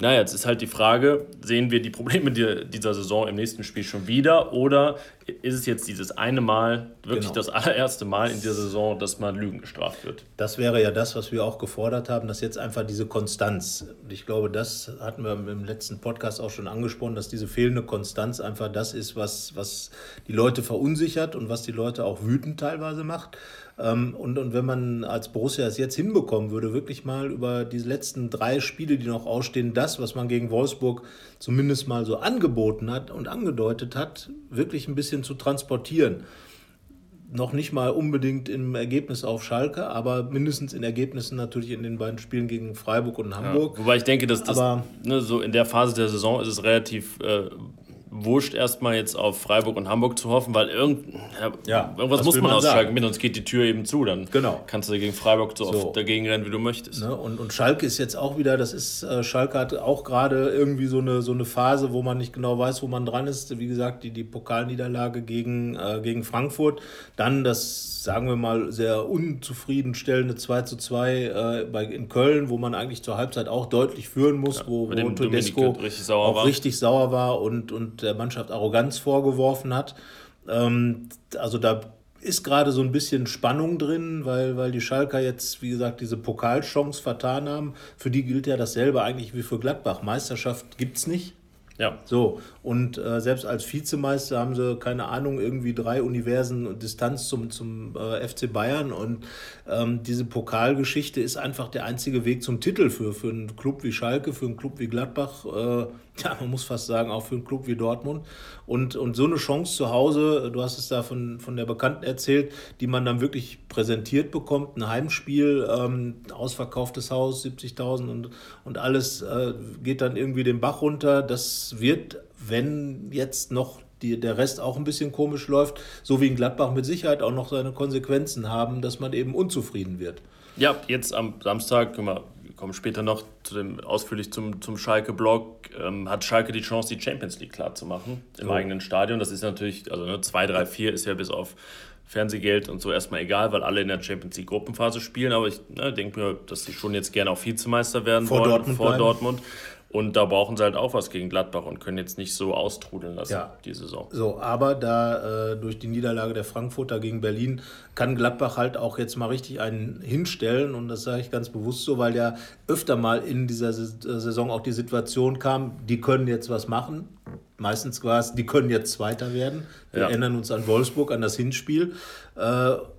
[0.00, 3.64] naja, jetzt ist halt die Frage, sehen wir die Probleme die- dieser Saison im nächsten
[3.64, 4.96] Spiel schon wieder oder
[5.42, 7.34] ist es jetzt dieses eine Mal, wirklich Genau.
[7.34, 10.24] das allererste Mal in dieser Saison, dass man Lügen gestraft wird?
[10.38, 14.12] Das wäre ja das, was wir auch gefordert haben, dass jetzt einfach diese Konstanz, und
[14.12, 18.40] ich glaube, das hatten wir im letzten Podcast auch schon angesprochen, dass diese fehlende Konstanz
[18.40, 19.90] einfach das ist, was, was
[20.28, 23.36] die Leute verunsichert und was die Leute auch wütend teilweise macht.
[23.80, 27.88] Ähm, Und, und wenn man als Borussia es jetzt hinbekommen würde, wirklich mal über diese
[27.88, 31.02] letzten drei Spiele, die noch ausstehen, das, was man gegen Wolfsburg
[31.38, 36.24] zumindest mal so angeboten hat und angedeutet hat, wirklich ein bisschen zu transportieren
[37.30, 41.98] noch nicht mal unbedingt im Ergebnis auf Schalke, aber mindestens in Ergebnissen natürlich in den
[41.98, 43.78] beiden Spielen gegen Freiburg und Hamburg.
[43.78, 46.62] Wobei ich denke, dass das Aber- ne, so in der Phase der Saison ist es
[46.62, 47.50] relativ äh,
[48.10, 52.26] wurscht, erstmal jetzt auf Freiburg und Hamburg zu hoffen, weil irgend, ja, Ja, irgendwas was
[52.26, 52.74] muss man man aus sagen?
[52.76, 54.04] Schalke mit, sonst geht die Tür eben zu.
[54.04, 54.60] Dann Genau.
[54.66, 55.86] kannst du gegen Freiburg so, So.
[55.88, 57.00] oft dagegen rennen, wie du möchtest.
[57.02, 57.14] Ne?
[57.14, 60.86] Und, und Schalke ist jetzt auch wieder, das ist, äh, Schalke hat auch gerade irgendwie
[60.86, 63.58] so eine, so eine Phase, wo man nicht genau weiß, wo man dran ist.
[63.58, 66.80] Wie gesagt, die, die Pokalniederlage gegen, äh, gegen Frankfurt.
[67.16, 71.14] Dann das, sagen wir mal, sehr unzufriedenstellende 2 zu 2
[71.62, 74.92] äh, bei, in Köln, wo man eigentlich zur Halbzeit auch deutlich führen muss, wo, bei
[74.92, 76.44] wo dem Tedesco richtig sauer auch war.
[76.44, 79.94] richtig sauer war und, und der Mannschaft Arroganz vorgeworfen hat.
[80.48, 81.80] Ähm, also da
[82.20, 86.16] ist gerade so ein bisschen Spannung drin, weil, weil die Schalker jetzt, wie gesagt, diese
[86.16, 87.74] Pokalchance vertan haben.
[87.96, 90.02] Für die gilt ja dasselbe eigentlich wie für Gladbach.
[90.02, 91.34] Meisterschaft gibt es nicht.
[91.78, 91.96] Ja.
[92.04, 97.50] So, und äh, selbst als Vizemeister haben sie, keine Ahnung, irgendwie drei Universen Distanz zum,
[97.50, 98.90] zum äh, FC Bayern.
[98.90, 99.24] Und
[99.68, 103.92] ähm, diese Pokalgeschichte ist einfach der einzige Weg zum Titel für, für einen Club wie
[103.92, 105.86] Schalke, für einen Club wie Gladbach, äh,
[106.24, 108.26] ja, man muss fast sagen, auch für einen Club wie Dortmund.
[108.66, 112.04] Und, und so eine Chance zu Hause, du hast es da von, von der Bekannten
[112.04, 118.30] erzählt, die man dann wirklich präsentiert bekommt, ein Heimspiel, ähm, ausverkauftes Haus, 70.000 und,
[118.64, 121.22] und alles äh, geht dann irgendwie den Bach runter.
[121.22, 126.28] Das wird, wenn jetzt noch die, der Rest auch ein bisschen komisch läuft, so wie
[126.28, 130.22] in Gladbach mit Sicherheit auch noch seine Konsequenzen haben, dass man eben unzufrieden wird.
[130.56, 132.24] Ja, jetzt am Samstag, wir wir
[132.58, 137.00] kommen später noch zu dem, ausführlich zum, zum Schalke-Blog, ähm, hat Schalke die Chance, die
[137.00, 138.52] Champions League klar zu machen im So.
[138.52, 139.18] eigenen Stadion.
[139.18, 141.54] Das ist natürlich, also ne, 2, 3, 4 ist ja bis auf
[142.04, 145.32] Fernsehgeld und so erstmal egal, weil alle in der Champions League Gruppenphase spielen.
[145.32, 148.50] Aber ich ne, denke mir, dass sie schon jetzt gerne auch Vizemeister werden Vor wollen,
[148.50, 148.98] Dortmund vor bleiben.
[149.02, 149.42] Dortmund.
[149.90, 153.14] Und da brauchen sie halt auch was gegen Gladbach und können jetzt nicht so austrudeln
[153.14, 153.56] lassen, Ja.
[153.64, 154.06] die Saison.
[154.10, 157.62] So, aber da äh, durch die Niederlage der Frankfurter gegen Berlin
[157.94, 161.84] kann Gladbach halt auch jetzt mal richtig einen hinstellen und das sage ich ganz bewusst
[161.86, 162.34] so, weil ja
[162.66, 167.08] öfter mal in dieser Sa- Saison auch die Situation kam, die können jetzt was machen.
[167.56, 169.62] Meistens war es, die können jetzt Zweiter werden.
[169.92, 170.08] Wir Ja.
[170.08, 171.94] erinnern uns an Wolfsburg, an das Hinspiel.
[172.36, 172.40] Äh,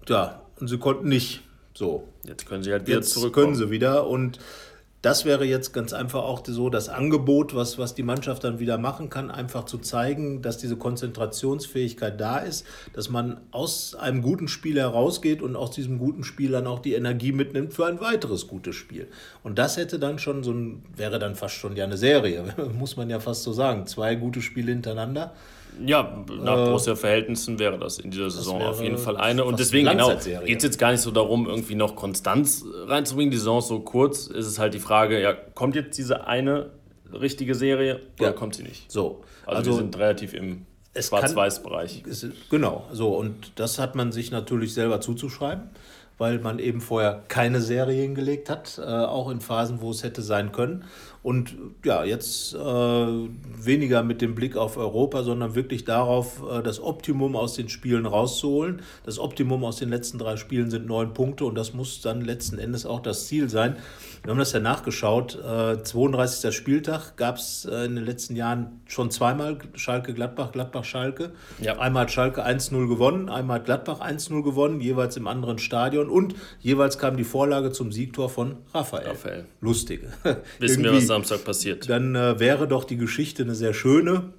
[0.08, 1.41] ja, und sie konnten nicht.
[1.75, 3.45] So, Jetzt können sie halt wieder jetzt zurückkommen.
[3.45, 4.39] können sie wieder und
[5.02, 8.78] das wäre jetzt ganz einfach auch so das Angebot, was, was die Mannschaft dann wieder
[8.78, 14.50] machen kann, einfach zu zeigen, dass diese Konzentrationsfähigkeit da ist, dass man aus einem guten
[14.50, 18.48] Spiel herausgeht und aus diesem guten Spiel dann auch die Energie mitnimmt für ein weiteres
[18.48, 19.08] gutes Spiel.
[19.42, 22.44] Und das hätte dann schon so ein, wäre dann fast schon ja eine Serie,
[22.78, 23.88] muss man ja fast so sagen.
[23.88, 25.34] Zwei gute Spiele hintereinander.
[25.86, 29.46] Ja, nach Borussia-Verhältnissen wäre das in dieser Saison auf jeden Fall eine.
[29.46, 33.32] Und deswegen genau, geht es jetzt gar nicht so darum, irgendwie noch Konstanz reinzubringen.
[33.32, 36.72] Die Saison ist so kurz, ist es halt die Frage, ja, kommt jetzt diese eine
[37.14, 38.34] richtige Serie oder Ja.
[38.34, 38.92] kommt sie nicht?
[38.92, 40.66] So, Also, wir sind relativ im
[40.98, 42.04] Schwarz-Weiß-Bereich.
[42.50, 45.70] Genau, so und das hat man sich natürlich selber zuzuschreiben,
[46.18, 50.22] weil man eben vorher keine Serie hingelegt hat, äh, auch in Phasen, wo es hätte
[50.22, 50.84] sein können.
[51.30, 56.82] Und ja, jetzt äh, weniger mit dem Blick auf Europa, sondern wirklich darauf, äh, das
[56.82, 58.82] Optimum aus den Spielen rauszuholen.
[59.04, 62.58] Das Optimum aus den letzten drei Spielen sind neun Punkte und das muss dann letzten
[62.58, 63.78] Endes auch das Ziel sein.
[64.24, 65.36] Wir haben das ja nachgeschaut.
[65.36, 66.54] Äh, 32.
[66.54, 71.34] Spieltag gab es äh, in den letzten Jahren schon zweimal Schalke-Gladbach, Gladbach-Schalke.
[71.62, 71.78] Ja.
[71.78, 76.10] Einmal hat Schalke 1-0 gewonnen, einmal hat Gladbach 1-0 gewonnen, jeweils im anderen Stadion.
[76.10, 79.10] Und jeweils kam die Vorlage zum Siegtor von Raphael.
[79.10, 79.46] Raphael.
[79.62, 80.08] Lustige.
[80.60, 81.90] Wissen wir, was Samstag passiert.
[81.90, 84.34] Dann äh, wäre doch die Geschichte eine sehr schöne.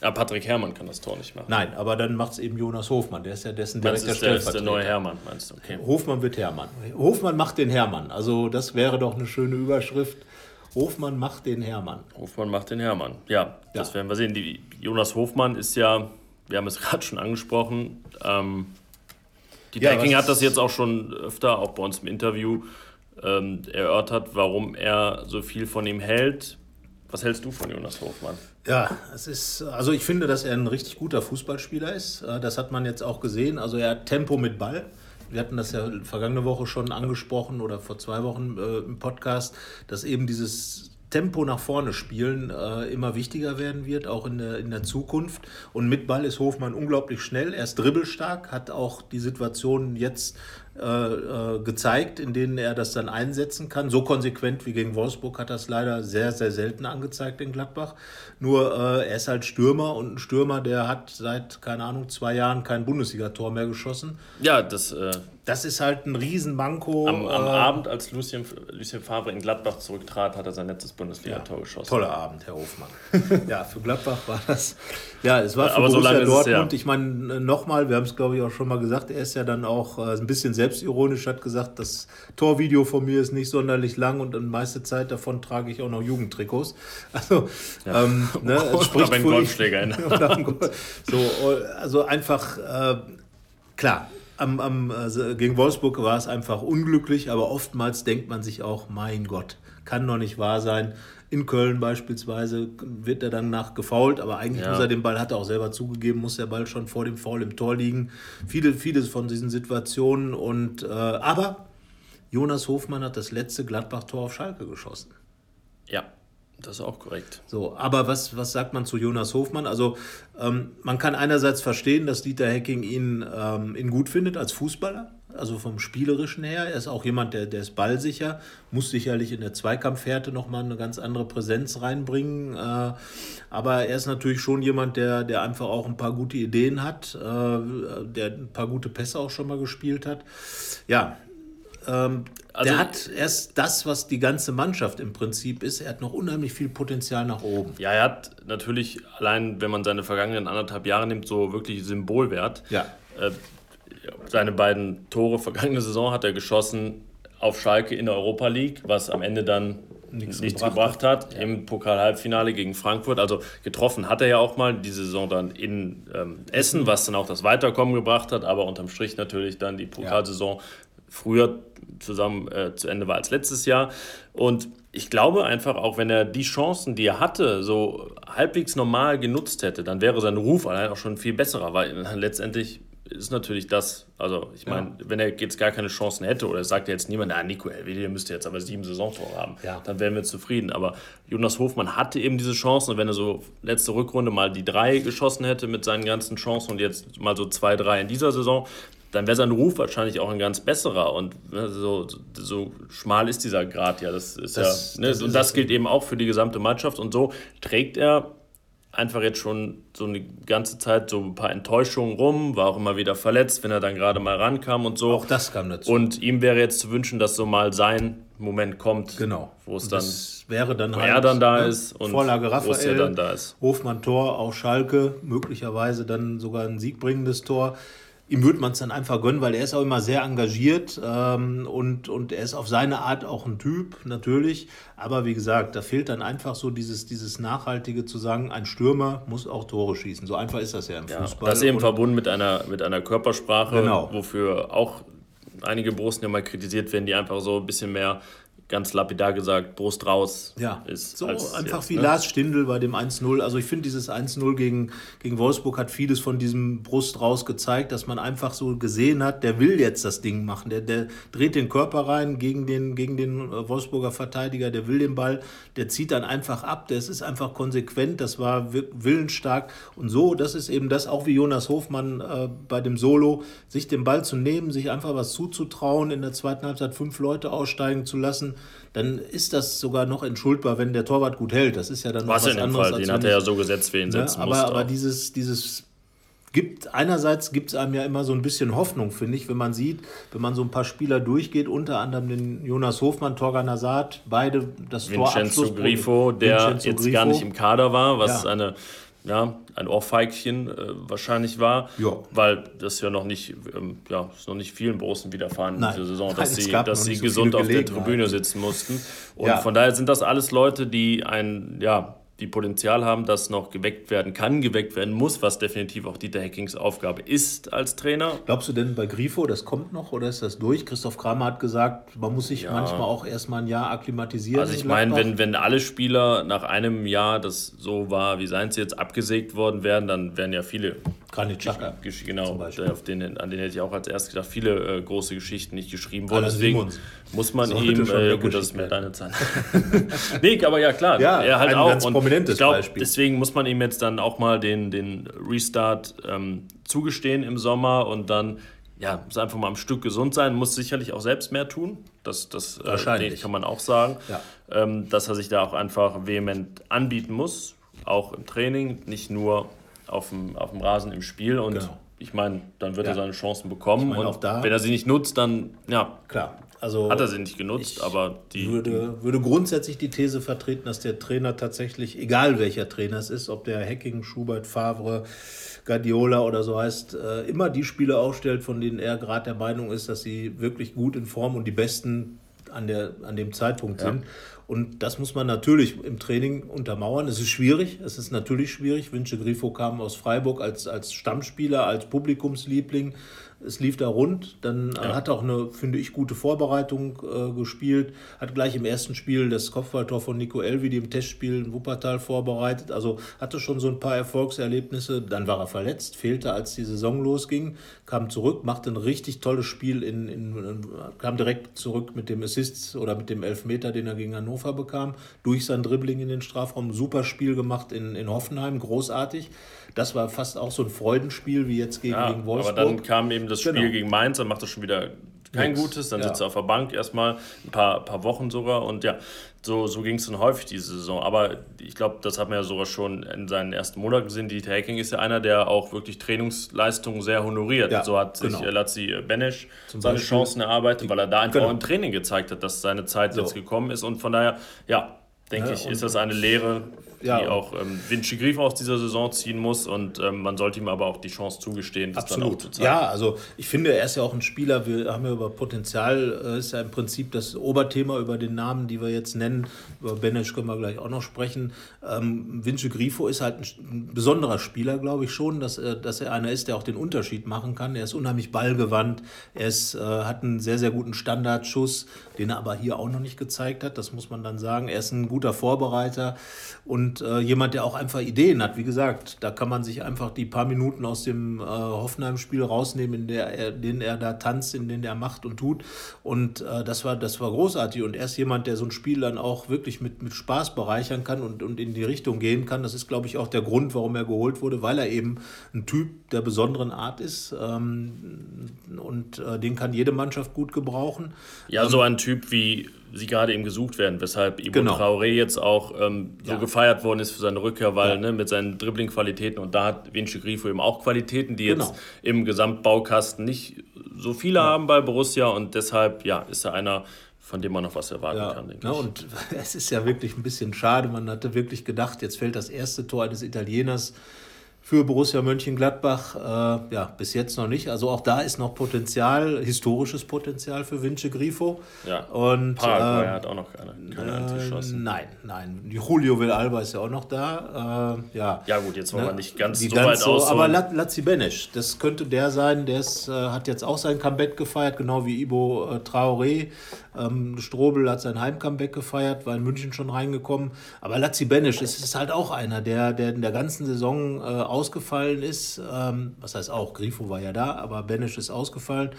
[0.00, 1.46] Ja, Patrick Herrmann kann das Tor nicht machen.
[1.48, 3.22] Nein, aber dann macht es eben Jonas Hofmann.
[3.22, 5.54] Der ist ja dessen direkter ist der, ist der neue Hermann, meinst du?
[5.54, 5.78] Okay.
[5.84, 6.68] Hofmann wird Hermann.
[6.96, 8.10] Hofmann macht den Hermann.
[8.10, 10.16] Also das wäre doch eine schöne Überschrift.
[10.74, 12.00] Hofmann macht den Hermann.
[12.16, 13.14] Hofmann macht den Hermann.
[13.28, 13.94] Ja, das ja.
[13.96, 14.34] werden wir sehen.
[14.34, 16.10] Die, Jonas Hofmann ist ja,
[16.48, 18.66] wir haben es gerade schon angesprochen, ähm,
[19.74, 22.62] die ja, Decking hat das jetzt auch schon öfter, auch bei uns im Interview,
[23.22, 26.58] ähm, erörtert, warum er so viel von ihm hält.
[27.10, 28.36] Was hältst du von Jonas Hofmann?
[28.66, 32.22] Ja, es ist, also ich finde, dass er ein richtig guter Fußballspieler ist.
[32.22, 33.58] Das hat man jetzt auch gesehen.
[33.58, 34.86] Also er hat Tempo mit Ball.
[35.28, 39.54] Wir hatten das ja vergangene Woche schon angesprochen oder vor zwei Wochen äh, im Podcast,
[39.88, 44.58] dass eben dieses Tempo nach vorne spielen äh, immer wichtiger werden wird, auch in der,
[44.58, 45.42] in der Zukunft.
[45.72, 47.54] Und mit Ball ist Hofmann unglaublich schnell.
[47.54, 50.36] Er ist dribbelstark, hat auch die Situation jetzt
[50.78, 53.90] äh, äh, gezeigt, in denen er das dann einsetzen kann.
[53.90, 57.94] So konsequent wie gegen Wolfsburg hat es leider sehr, sehr selten angezeigt in Gladbach.
[58.40, 62.34] Nur äh, er ist halt Stürmer und ein Stürmer, der hat seit, keine Ahnung, zwei
[62.34, 64.18] Jahren kein Bundesligator mehr geschossen.
[64.40, 64.94] Ja, das.
[65.42, 67.08] Äh, das ist halt ein Riesenmanko.
[67.08, 70.92] Am, am äh, Abend, als Lucien, Lucien Favre in Gladbach zurücktrat, hat er sein letztes
[70.92, 71.88] Bundesligator ja, geschossen.
[71.88, 72.88] Toller Abend, Herr Hofmann.
[73.48, 74.76] ja, für Gladbach war das.
[75.22, 76.72] Ja, es war für Aber Borussia so Dortmund.
[76.72, 76.76] Ja.
[76.76, 79.44] Ich meine, nochmal, wir haben es glaube ich auch schon mal gesagt, er ist ja
[79.44, 83.96] dann auch äh, ein bisschen selbstironisch, hat gesagt, das Torvideo von mir ist nicht sonderlich
[83.96, 86.74] lang und die meiste Zeit davon trage ich auch noch Jugendtrikots.
[87.12, 87.48] Also,
[87.84, 88.04] ja.
[88.04, 89.88] ähm, ne, es spricht einen Golfschläger.
[91.10, 91.18] so,
[91.78, 92.96] also einfach, äh,
[93.76, 94.10] klar,
[94.42, 98.88] am, am, also gegen Wolfsburg war es einfach unglücklich, aber oftmals denkt man sich auch,
[98.88, 100.94] mein Gott, kann doch nicht wahr sein.
[101.30, 104.72] In Köln beispielsweise wird er dann nach gefault, aber eigentlich ja.
[104.72, 107.16] muss er den Ball, hat er auch selber zugegeben, muss der Ball schon vor dem
[107.16, 108.10] Foul im Tor liegen.
[108.46, 111.68] Viele, vieles von diesen Situationen und äh, aber
[112.30, 115.12] Jonas Hofmann hat das letzte Gladbach-Tor auf Schalke geschossen.
[115.86, 116.04] Ja,
[116.66, 117.42] das ist auch korrekt.
[117.46, 119.66] So, aber was, was sagt man zu Jonas Hofmann?
[119.66, 119.96] Also,
[120.38, 125.10] ähm, man kann einerseits verstehen, dass Dieter Hecking ihn, ähm, ihn gut findet als Fußballer,
[125.36, 126.66] also vom Spielerischen her.
[126.66, 130.76] Er ist auch jemand, der, der ist ballsicher, muss sicherlich in der Zweikampfhärte nochmal eine
[130.76, 132.54] ganz andere Präsenz reinbringen.
[132.56, 132.92] Äh,
[133.50, 137.14] aber er ist natürlich schon jemand, der, der einfach auch ein paar gute Ideen hat,
[137.14, 140.24] äh, der ein paar gute Pässe auch schon mal gespielt hat.
[140.88, 141.16] Ja,
[141.86, 145.80] ähm, also, der hat erst das, was die ganze Mannschaft im Prinzip ist.
[145.80, 147.72] Er hat noch unheimlich viel Potenzial nach oben.
[147.78, 152.62] Ja, er hat natürlich allein, wenn man seine vergangenen anderthalb Jahre nimmt, so wirklich Symbolwert.
[152.68, 152.86] Ja.
[153.18, 153.30] Äh,
[154.26, 157.02] seine beiden Tore vergangene Saison hat er geschossen
[157.38, 159.78] auf Schalke in der Europa League, was am Ende dann
[160.12, 161.34] nichts, nichts gebracht, gebracht, hat.
[161.34, 161.40] Ja.
[161.40, 163.18] Im Pokal-Halbfinale gegen Frankfurt.
[163.18, 167.14] Also getroffen hat er ja auch mal diese Saison dann in ähm, Essen, was dann
[167.14, 170.62] auch das Weiterkommen gebracht hat, aber unterm Strich natürlich dann die Pokalsaison ja.
[171.12, 171.60] Früher
[171.98, 173.90] zusammen äh, zu Ende war als letztes Jahr.
[174.32, 179.18] Und ich glaube einfach, auch wenn er die Chancen, die er hatte, so halbwegs normal
[179.18, 183.66] genutzt hätte, dann wäre sein Ruf allein auch schon viel besserer, weil letztendlich ist natürlich
[183.66, 185.04] das, also ich meine, ja.
[185.04, 188.32] wenn er jetzt gar keine Chancen hätte oder sagt jetzt niemand, na Nico Elvedi müsste
[188.32, 189.82] jetzt aber sieben Saisontore haben, ja.
[189.84, 190.72] dann wären wir zufrieden.
[190.72, 190.94] Aber
[191.28, 194.98] Jonas Hofmann hatte eben diese Chancen und wenn er so letzte Rückrunde mal die drei
[194.98, 198.66] geschossen hätte mit seinen ganzen Chancen und jetzt mal so zwei, drei in dieser Saison,
[199.12, 201.12] dann wäre sein Ruf wahrscheinlich auch ein ganz besserer.
[201.12, 204.10] Und ne, so, so schmal ist dieser Grad ja.
[204.10, 205.08] Das ist das, ja ne?
[205.08, 206.98] das und das gilt eben auch für die gesamte Mannschaft.
[206.98, 208.32] Und so trägt er
[208.90, 212.96] einfach jetzt schon so eine ganze Zeit so ein paar Enttäuschungen rum, war auch immer
[212.96, 215.12] wieder verletzt, wenn er dann gerade mal rankam und so.
[215.12, 215.92] Auch das kam dazu.
[215.92, 219.52] Und ihm wäre jetzt zu wünschen, dass so mal sein Moment kommt, genau.
[219.66, 220.04] wo es dann,
[220.48, 221.68] wäre dann wo halt, er dann da ne?
[221.68, 223.56] ist und Vorlage Raphael, wo es ja dann da ist.
[223.60, 227.76] Hofmann Tor, auch Schalke, möglicherweise dann sogar ein siegbringendes Tor
[228.32, 231.68] ihm würde man es dann einfach gönnen, weil er ist auch immer sehr engagiert ähm,
[231.70, 234.68] und, und er ist auf seine Art auch ein Typ, natürlich.
[234.96, 239.22] Aber wie gesagt, da fehlt dann einfach so dieses, dieses Nachhaltige zu sagen, ein Stürmer
[239.26, 240.26] muss auch Tore schießen.
[240.26, 241.50] So einfach ist das ja im ja, Fußball.
[241.50, 244.08] Das eben und, verbunden mit einer, mit einer Körpersprache, genau.
[244.12, 245.02] wofür auch
[245.60, 248.22] einige Borussen ja mal kritisiert werden, die einfach so ein bisschen mehr
[248.72, 251.18] ganz lapidar gesagt, Brust raus ja, ist.
[251.18, 252.00] So einfach jetzt, wie ne?
[252.00, 253.40] Lars Stindl bei dem 1-0.
[253.40, 257.92] Also ich finde, dieses 1-0 gegen, gegen Wolfsburg hat vieles von diesem Brust raus gezeigt,
[257.92, 260.70] dass man einfach so gesehen hat, der will jetzt das Ding machen.
[260.70, 265.00] Der, der dreht den Körper rein gegen den, gegen den äh, Wolfsburger Verteidiger, der will
[265.00, 265.42] den Ball,
[265.76, 266.88] der zieht dann einfach ab.
[266.88, 269.70] Das ist einfach konsequent, das war willensstark.
[269.96, 273.86] Und so, das ist eben das, auch wie Jonas Hofmann äh, bei dem Solo, sich
[273.86, 278.06] den Ball zu nehmen, sich einfach was zuzutrauen, in der zweiten Halbzeit fünf Leute aussteigen
[278.06, 278.54] zu lassen
[278.92, 281.76] dann ist das sogar noch entschuldbar, wenn der Torwart gut hält.
[281.76, 282.90] Das ist ja dann noch was, was in dem anderes.
[282.90, 284.12] Fall, den hat er ja so gesetzt, wie ihn ne?
[284.12, 284.66] setzen aber, musste.
[284.66, 285.84] Aber dieses, dieses
[286.52, 289.72] gibt, einerseits gibt es einem ja immer so ein bisschen Hoffnung, finde ich, wenn man
[289.72, 290.00] sieht,
[290.32, 294.68] wenn man so ein paar Spieler durchgeht, unter anderem den Jonas Hofmann, Torgan Hazard, beide
[294.90, 297.12] das Vincenzo Tor Grifo, der Vincenzo jetzt Grifo.
[297.12, 298.50] gar nicht im Kader war, was ja.
[298.50, 298.74] eine
[299.24, 300.74] ja, ein Ohrfeigchen äh,
[301.08, 302.16] wahrscheinlich war, ja.
[302.32, 306.06] weil das ja noch nicht, ähm, ja, ist noch nicht vielen Borussen widerfahren in dieser
[306.06, 309.00] Saison, dass Nein, sie, dass sie so gesund auf der Tribüne sitzen mussten.
[309.36, 309.58] Und ja.
[309.58, 314.10] von daher sind das alles Leute, die ein, ja, die Potenzial haben, dass noch geweckt
[314.10, 318.32] werden kann, geweckt werden muss, was definitiv auch Dieter Hackings Aufgabe ist als Trainer.
[318.46, 320.84] Glaubst du denn bei Grifo, das kommt noch oder ist das durch?
[320.86, 322.72] Christoph Kramer hat gesagt, man muss sich ja.
[322.72, 324.60] manchmal auch erstmal ein Jahr akklimatisieren.
[324.60, 328.76] Also ich meine, wenn, wenn alle Spieler nach einem Jahr, das so war, wie seins
[328.76, 330.96] jetzt abgesägt worden wären, dann wären ja viele
[331.30, 331.94] Granit Xhaka.
[332.26, 335.76] Genau, auf den, an den hätte ich auch als erstes gedacht, viele äh, große Geschichten
[335.76, 336.44] nicht geschrieben worden.
[336.44, 336.88] Deswegen.
[337.32, 339.32] Muss man so, ihm, äh, gut, das ist mir deine Zeit.
[340.42, 341.88] nee, aber ja klar, ja, er halt ein auch.
[341.88, 343.00] Ganz und prominentes ich glaub, Beispiel.
[343.00, 348.06] Deswegen muss man ihm jetzt dann auch mal den, den Restart ähm, zugestehen im Sommer
[348.06, 348.58] und dann
[348.98, 351.98] ja, muss einfach mal am Stück gesund sein, muss sicherlich auch selbst mehr tun.
[352.22, 354.16] Das, das äh, kann man auch sagen.
[354.28, 354.40] Ja.
[354.70, 359.68] Ähm, dass er sich da auch einfach vehement anbieten muss, auch im Training, nicht nur
[360.06, 361.98] auf dem, auf dem Rasen im Spiel und genau.
[362.22, 363.12] Ich meine, dann wird ja.
[363.12, 366.58] er seine Chancen bekommen ich mein, und wenn er sie nicht nutzt, dann ja, klar.
[366.80, 370.98] Also hat er sie nicht genutzt, aber die würde, würde grundsätzlich die These vertreten, dass
[370.98, 375.22] der Trainer tatsächlich, egal welcher Trainer es ist, ob der Hacking, Schubert, Favre,
[375.84, 379.92] Guardiola oder so heißt, äh, immer die Spiele aufstellt, von denen er gerade der Meinung
[379.92, 382.40] ist, dass sie wirklich gut in Form und die besten
[382.72, 384.08] an, der, an dem Zeitpunkt ja.
[384.08, 384.24] sind.
[384.66, 387.28] Und das muss man natürlich im Training untermauern.
[387.28, 389.12] Es ist schwierig, es ist natürlich schwierig.
[389.12, 393.14] Vince Grifo kam aus Freiburg als, als Stammspieler, als Publikumsliebling
[393.64, 394.56] es lief da rund.
[394.62, 395.14] Dann ja.
[395.14, 398.14] hat auch eine, finde ich, gute Vorbereitung äh, gespielt.
[398.38, 402.90] Hat gleich im ersten Spiel das Kopfballtor von Nico Elvidi im Testspiel in Wuppertal vorbereitet.
[402.90, 405.22] Also hatte schon so ein paar Erfolgserlebnisse.
[405.22, 409.66] Dann war er verletzt, fehlte, als die Saison losging, kam zurück, machte ein richtig tolles
[409.66, 410.86] Spiel, in, in, in
[411.18, 415.14] kam direkt zurück mit dem Assist oder mit dem Elfmeter, den er gegen Hannover bekam,
[415.42, 416.92] durch sein Dribbling in den Strafraum.
[416.92, 419.50] Super Spiel gemacht in, in Hoffenheim, großartig.
[419.94, 422.78] Das war fast auch so ein Freudenspiel wie jetzt gegen, ja, gegen Wolfsburg.
[422.78, 423.90] Aber dann kam eben das Spiel genau.
[423.90, 425.10] gegen Mainz, dann macht er schon wieder
[425.52, 425.80] kein Nix.
[425.80, 426.28] Gutes, dann ja.
[426.28, 429.18] sitzt er auf der Bank erstmal ein paar, paar Wochen sogar und ja,
[429.64, 431.22] so, so ging es dann häufig diese Saison.
[431.22, 434.48] Aber ich glaube, das hat man ja sogar schon in seinen ersten Monaten gesehen.
[434.48, 437.92] Die Hacking ist ja einer, der auch wirklich Trainingsleistungen sehr honoriert.
[437.92, 438.64] Ja, so hat sich genau.
[438.70, 441.70] Lazzi Benesch seine Chancen erarbeitet, weil er da einfach genau.
[441.70, 443.40] im Training gezeigt hat, dass seine Zeit so.
[443.40, 444.02] jetzt gekommen ist.
[444.02, 445.16] Und von daher, ja,
[445.52, 446.82] denke ja, ich, ist das eine Lehre,
[447.22, 447.40] ja.
[447.40, 449.86] die auch ähm, Vinci Grief aus dieser Saison ziehen muss.
[449.86, 452.44] Und ähm, man sollte ihm aber auch die Chance zugestehen, das Absolut.
[452.44, 452.84] dann auch zu zeigen.
[452.84, 454.86] Ja, also ich finde, er ist ja auch ein Spieler.
[454.86, 458.88] Wir haben ja über Potenzial, äh, ist ja im Prinzip das Oberthema über den Namen,
[458.88, 459.66] die wir jetzt nennen.
[460.00, 461.72] Über Benesch können wir gleich auch noch sprechen.
[462.06, 466.32] Ähm, Vinci Grifo ist halt ein, ein besonderer Spieler, glaube ich schon, dass, dass er
[466.32, 467.96] einer ist, der auch den Unterschied machen kann.
[467.96, 469.22] Er ist unheimlich ballgewandt.
[469.54, 472.06] Er ist, äh, hat einen sehr, sehr guten Standardschuss,
[472.38, 473.98] den er aber hier auch noch nicht gezeigt hat.
[473.98, 474.88] Das muss man dann sagen.
[474.88, 476.36] Er ist ein guter Vorbereiter
[476.84, 478.76] und und äh, jemand, der auch einfach Ideen hat.
[478.76, 483.22] Wie gesagt, da kann man sich einfach die paar Minuten aus dem äh, Hoffenheim-Spiel rausnehmen,
[483.22, 485.84] in der er, denen er da tanzt, in denen er macht und tut.
[486.22, 488.02] Und äh, das, war, das war großartig.
[488.02, 491.22] Und er ist jemand, der so ein Spiel dann auch wirklich mit, mit Spaß bereichern
[491.22, 492.82] kann und, und in die Richtung gehen kann.
[492.82, 495.38] Das ist, glaube ich, auch der Grund, warum er geholt wurde, weil er eben
[495.74, 497.54] ein Typ der besonderen Art ist.
[497.60, 501.34] Ähm, und äh, den kann jede Mannschaft gut gebrauchen.
[501.68, 504.96] Ja, so ein Typ wie sie gerade eben gesucht werden, weshalb Ibo genau.
[504.96, 506.58] Traoré jetzt auch ähm, so ja.
[506.58, 508.16] gefeiert worden ist für seine Rückkehr, weil ja.
[508.16, 511.86] ne, mit seinen Dribbling-Qualitäten und da hat Vinci Grifo eben auch Qualitäten, die genau.
[511.86, 513.84] jetzt im Gesamtbaukasten nicht
[514.16, 514.64] so viele ja.
[514.64, 517.04] haben bei Borussia und deshalb ja, ist er einer,
[517.38, 520.36] von dem man noch was erwarten ja, kann, denke ja, Und es ist ja wirklich
[520.36, 521.08] ein bisschen schade.
[521.08, 524.14] Man hatte wirklich gedacht, jetzt fällt das erste Tor eines Italieners
[524.84, 527.88] für Borussia Mönchengladbach äh, ja, bis jetzt noch nicht.
[527.88, 531.80] Also auch da ist noch Potenzial, historisches Potenzial für Vince Grifo.
[532.04, 532.24] Ja.
[532.24, 535.80] Und, Paraguay äh, hat auch noch keine, keine äh, Nein, nein.
[535.88, 538.18] Julio Villalba ist ja auch noch da.
[538.34, 538.62] Äh, ja.
[538.66, 539.30] ja gut, jetzt wollen ne?
[539.30, 540.48] wir nicht ganz so ganz weit so, aus.
[540.48, 544.96] Aber Lazzi Benesch, das könnte der sein, der äh, hat jetzt auch sein Comeback gefeiert,
[544.96, 546.68] genau wie Ibo äh, Traoré.
[547.16, 550.70] Ähm, Strobel hat sein Heimcomeback gefeiert, war in München schon reingekommen.
[551.00, 554.42] Aber Lazzi Benesch ist, ist halt auch einer, der, der in der ganzen Saison äh,
[554.72, 555.80] ausgefallen ist.
[555.92, 559.10] Ähm, was heißt auch, Grifo war ja da, aber Benesch ist ausgefallen.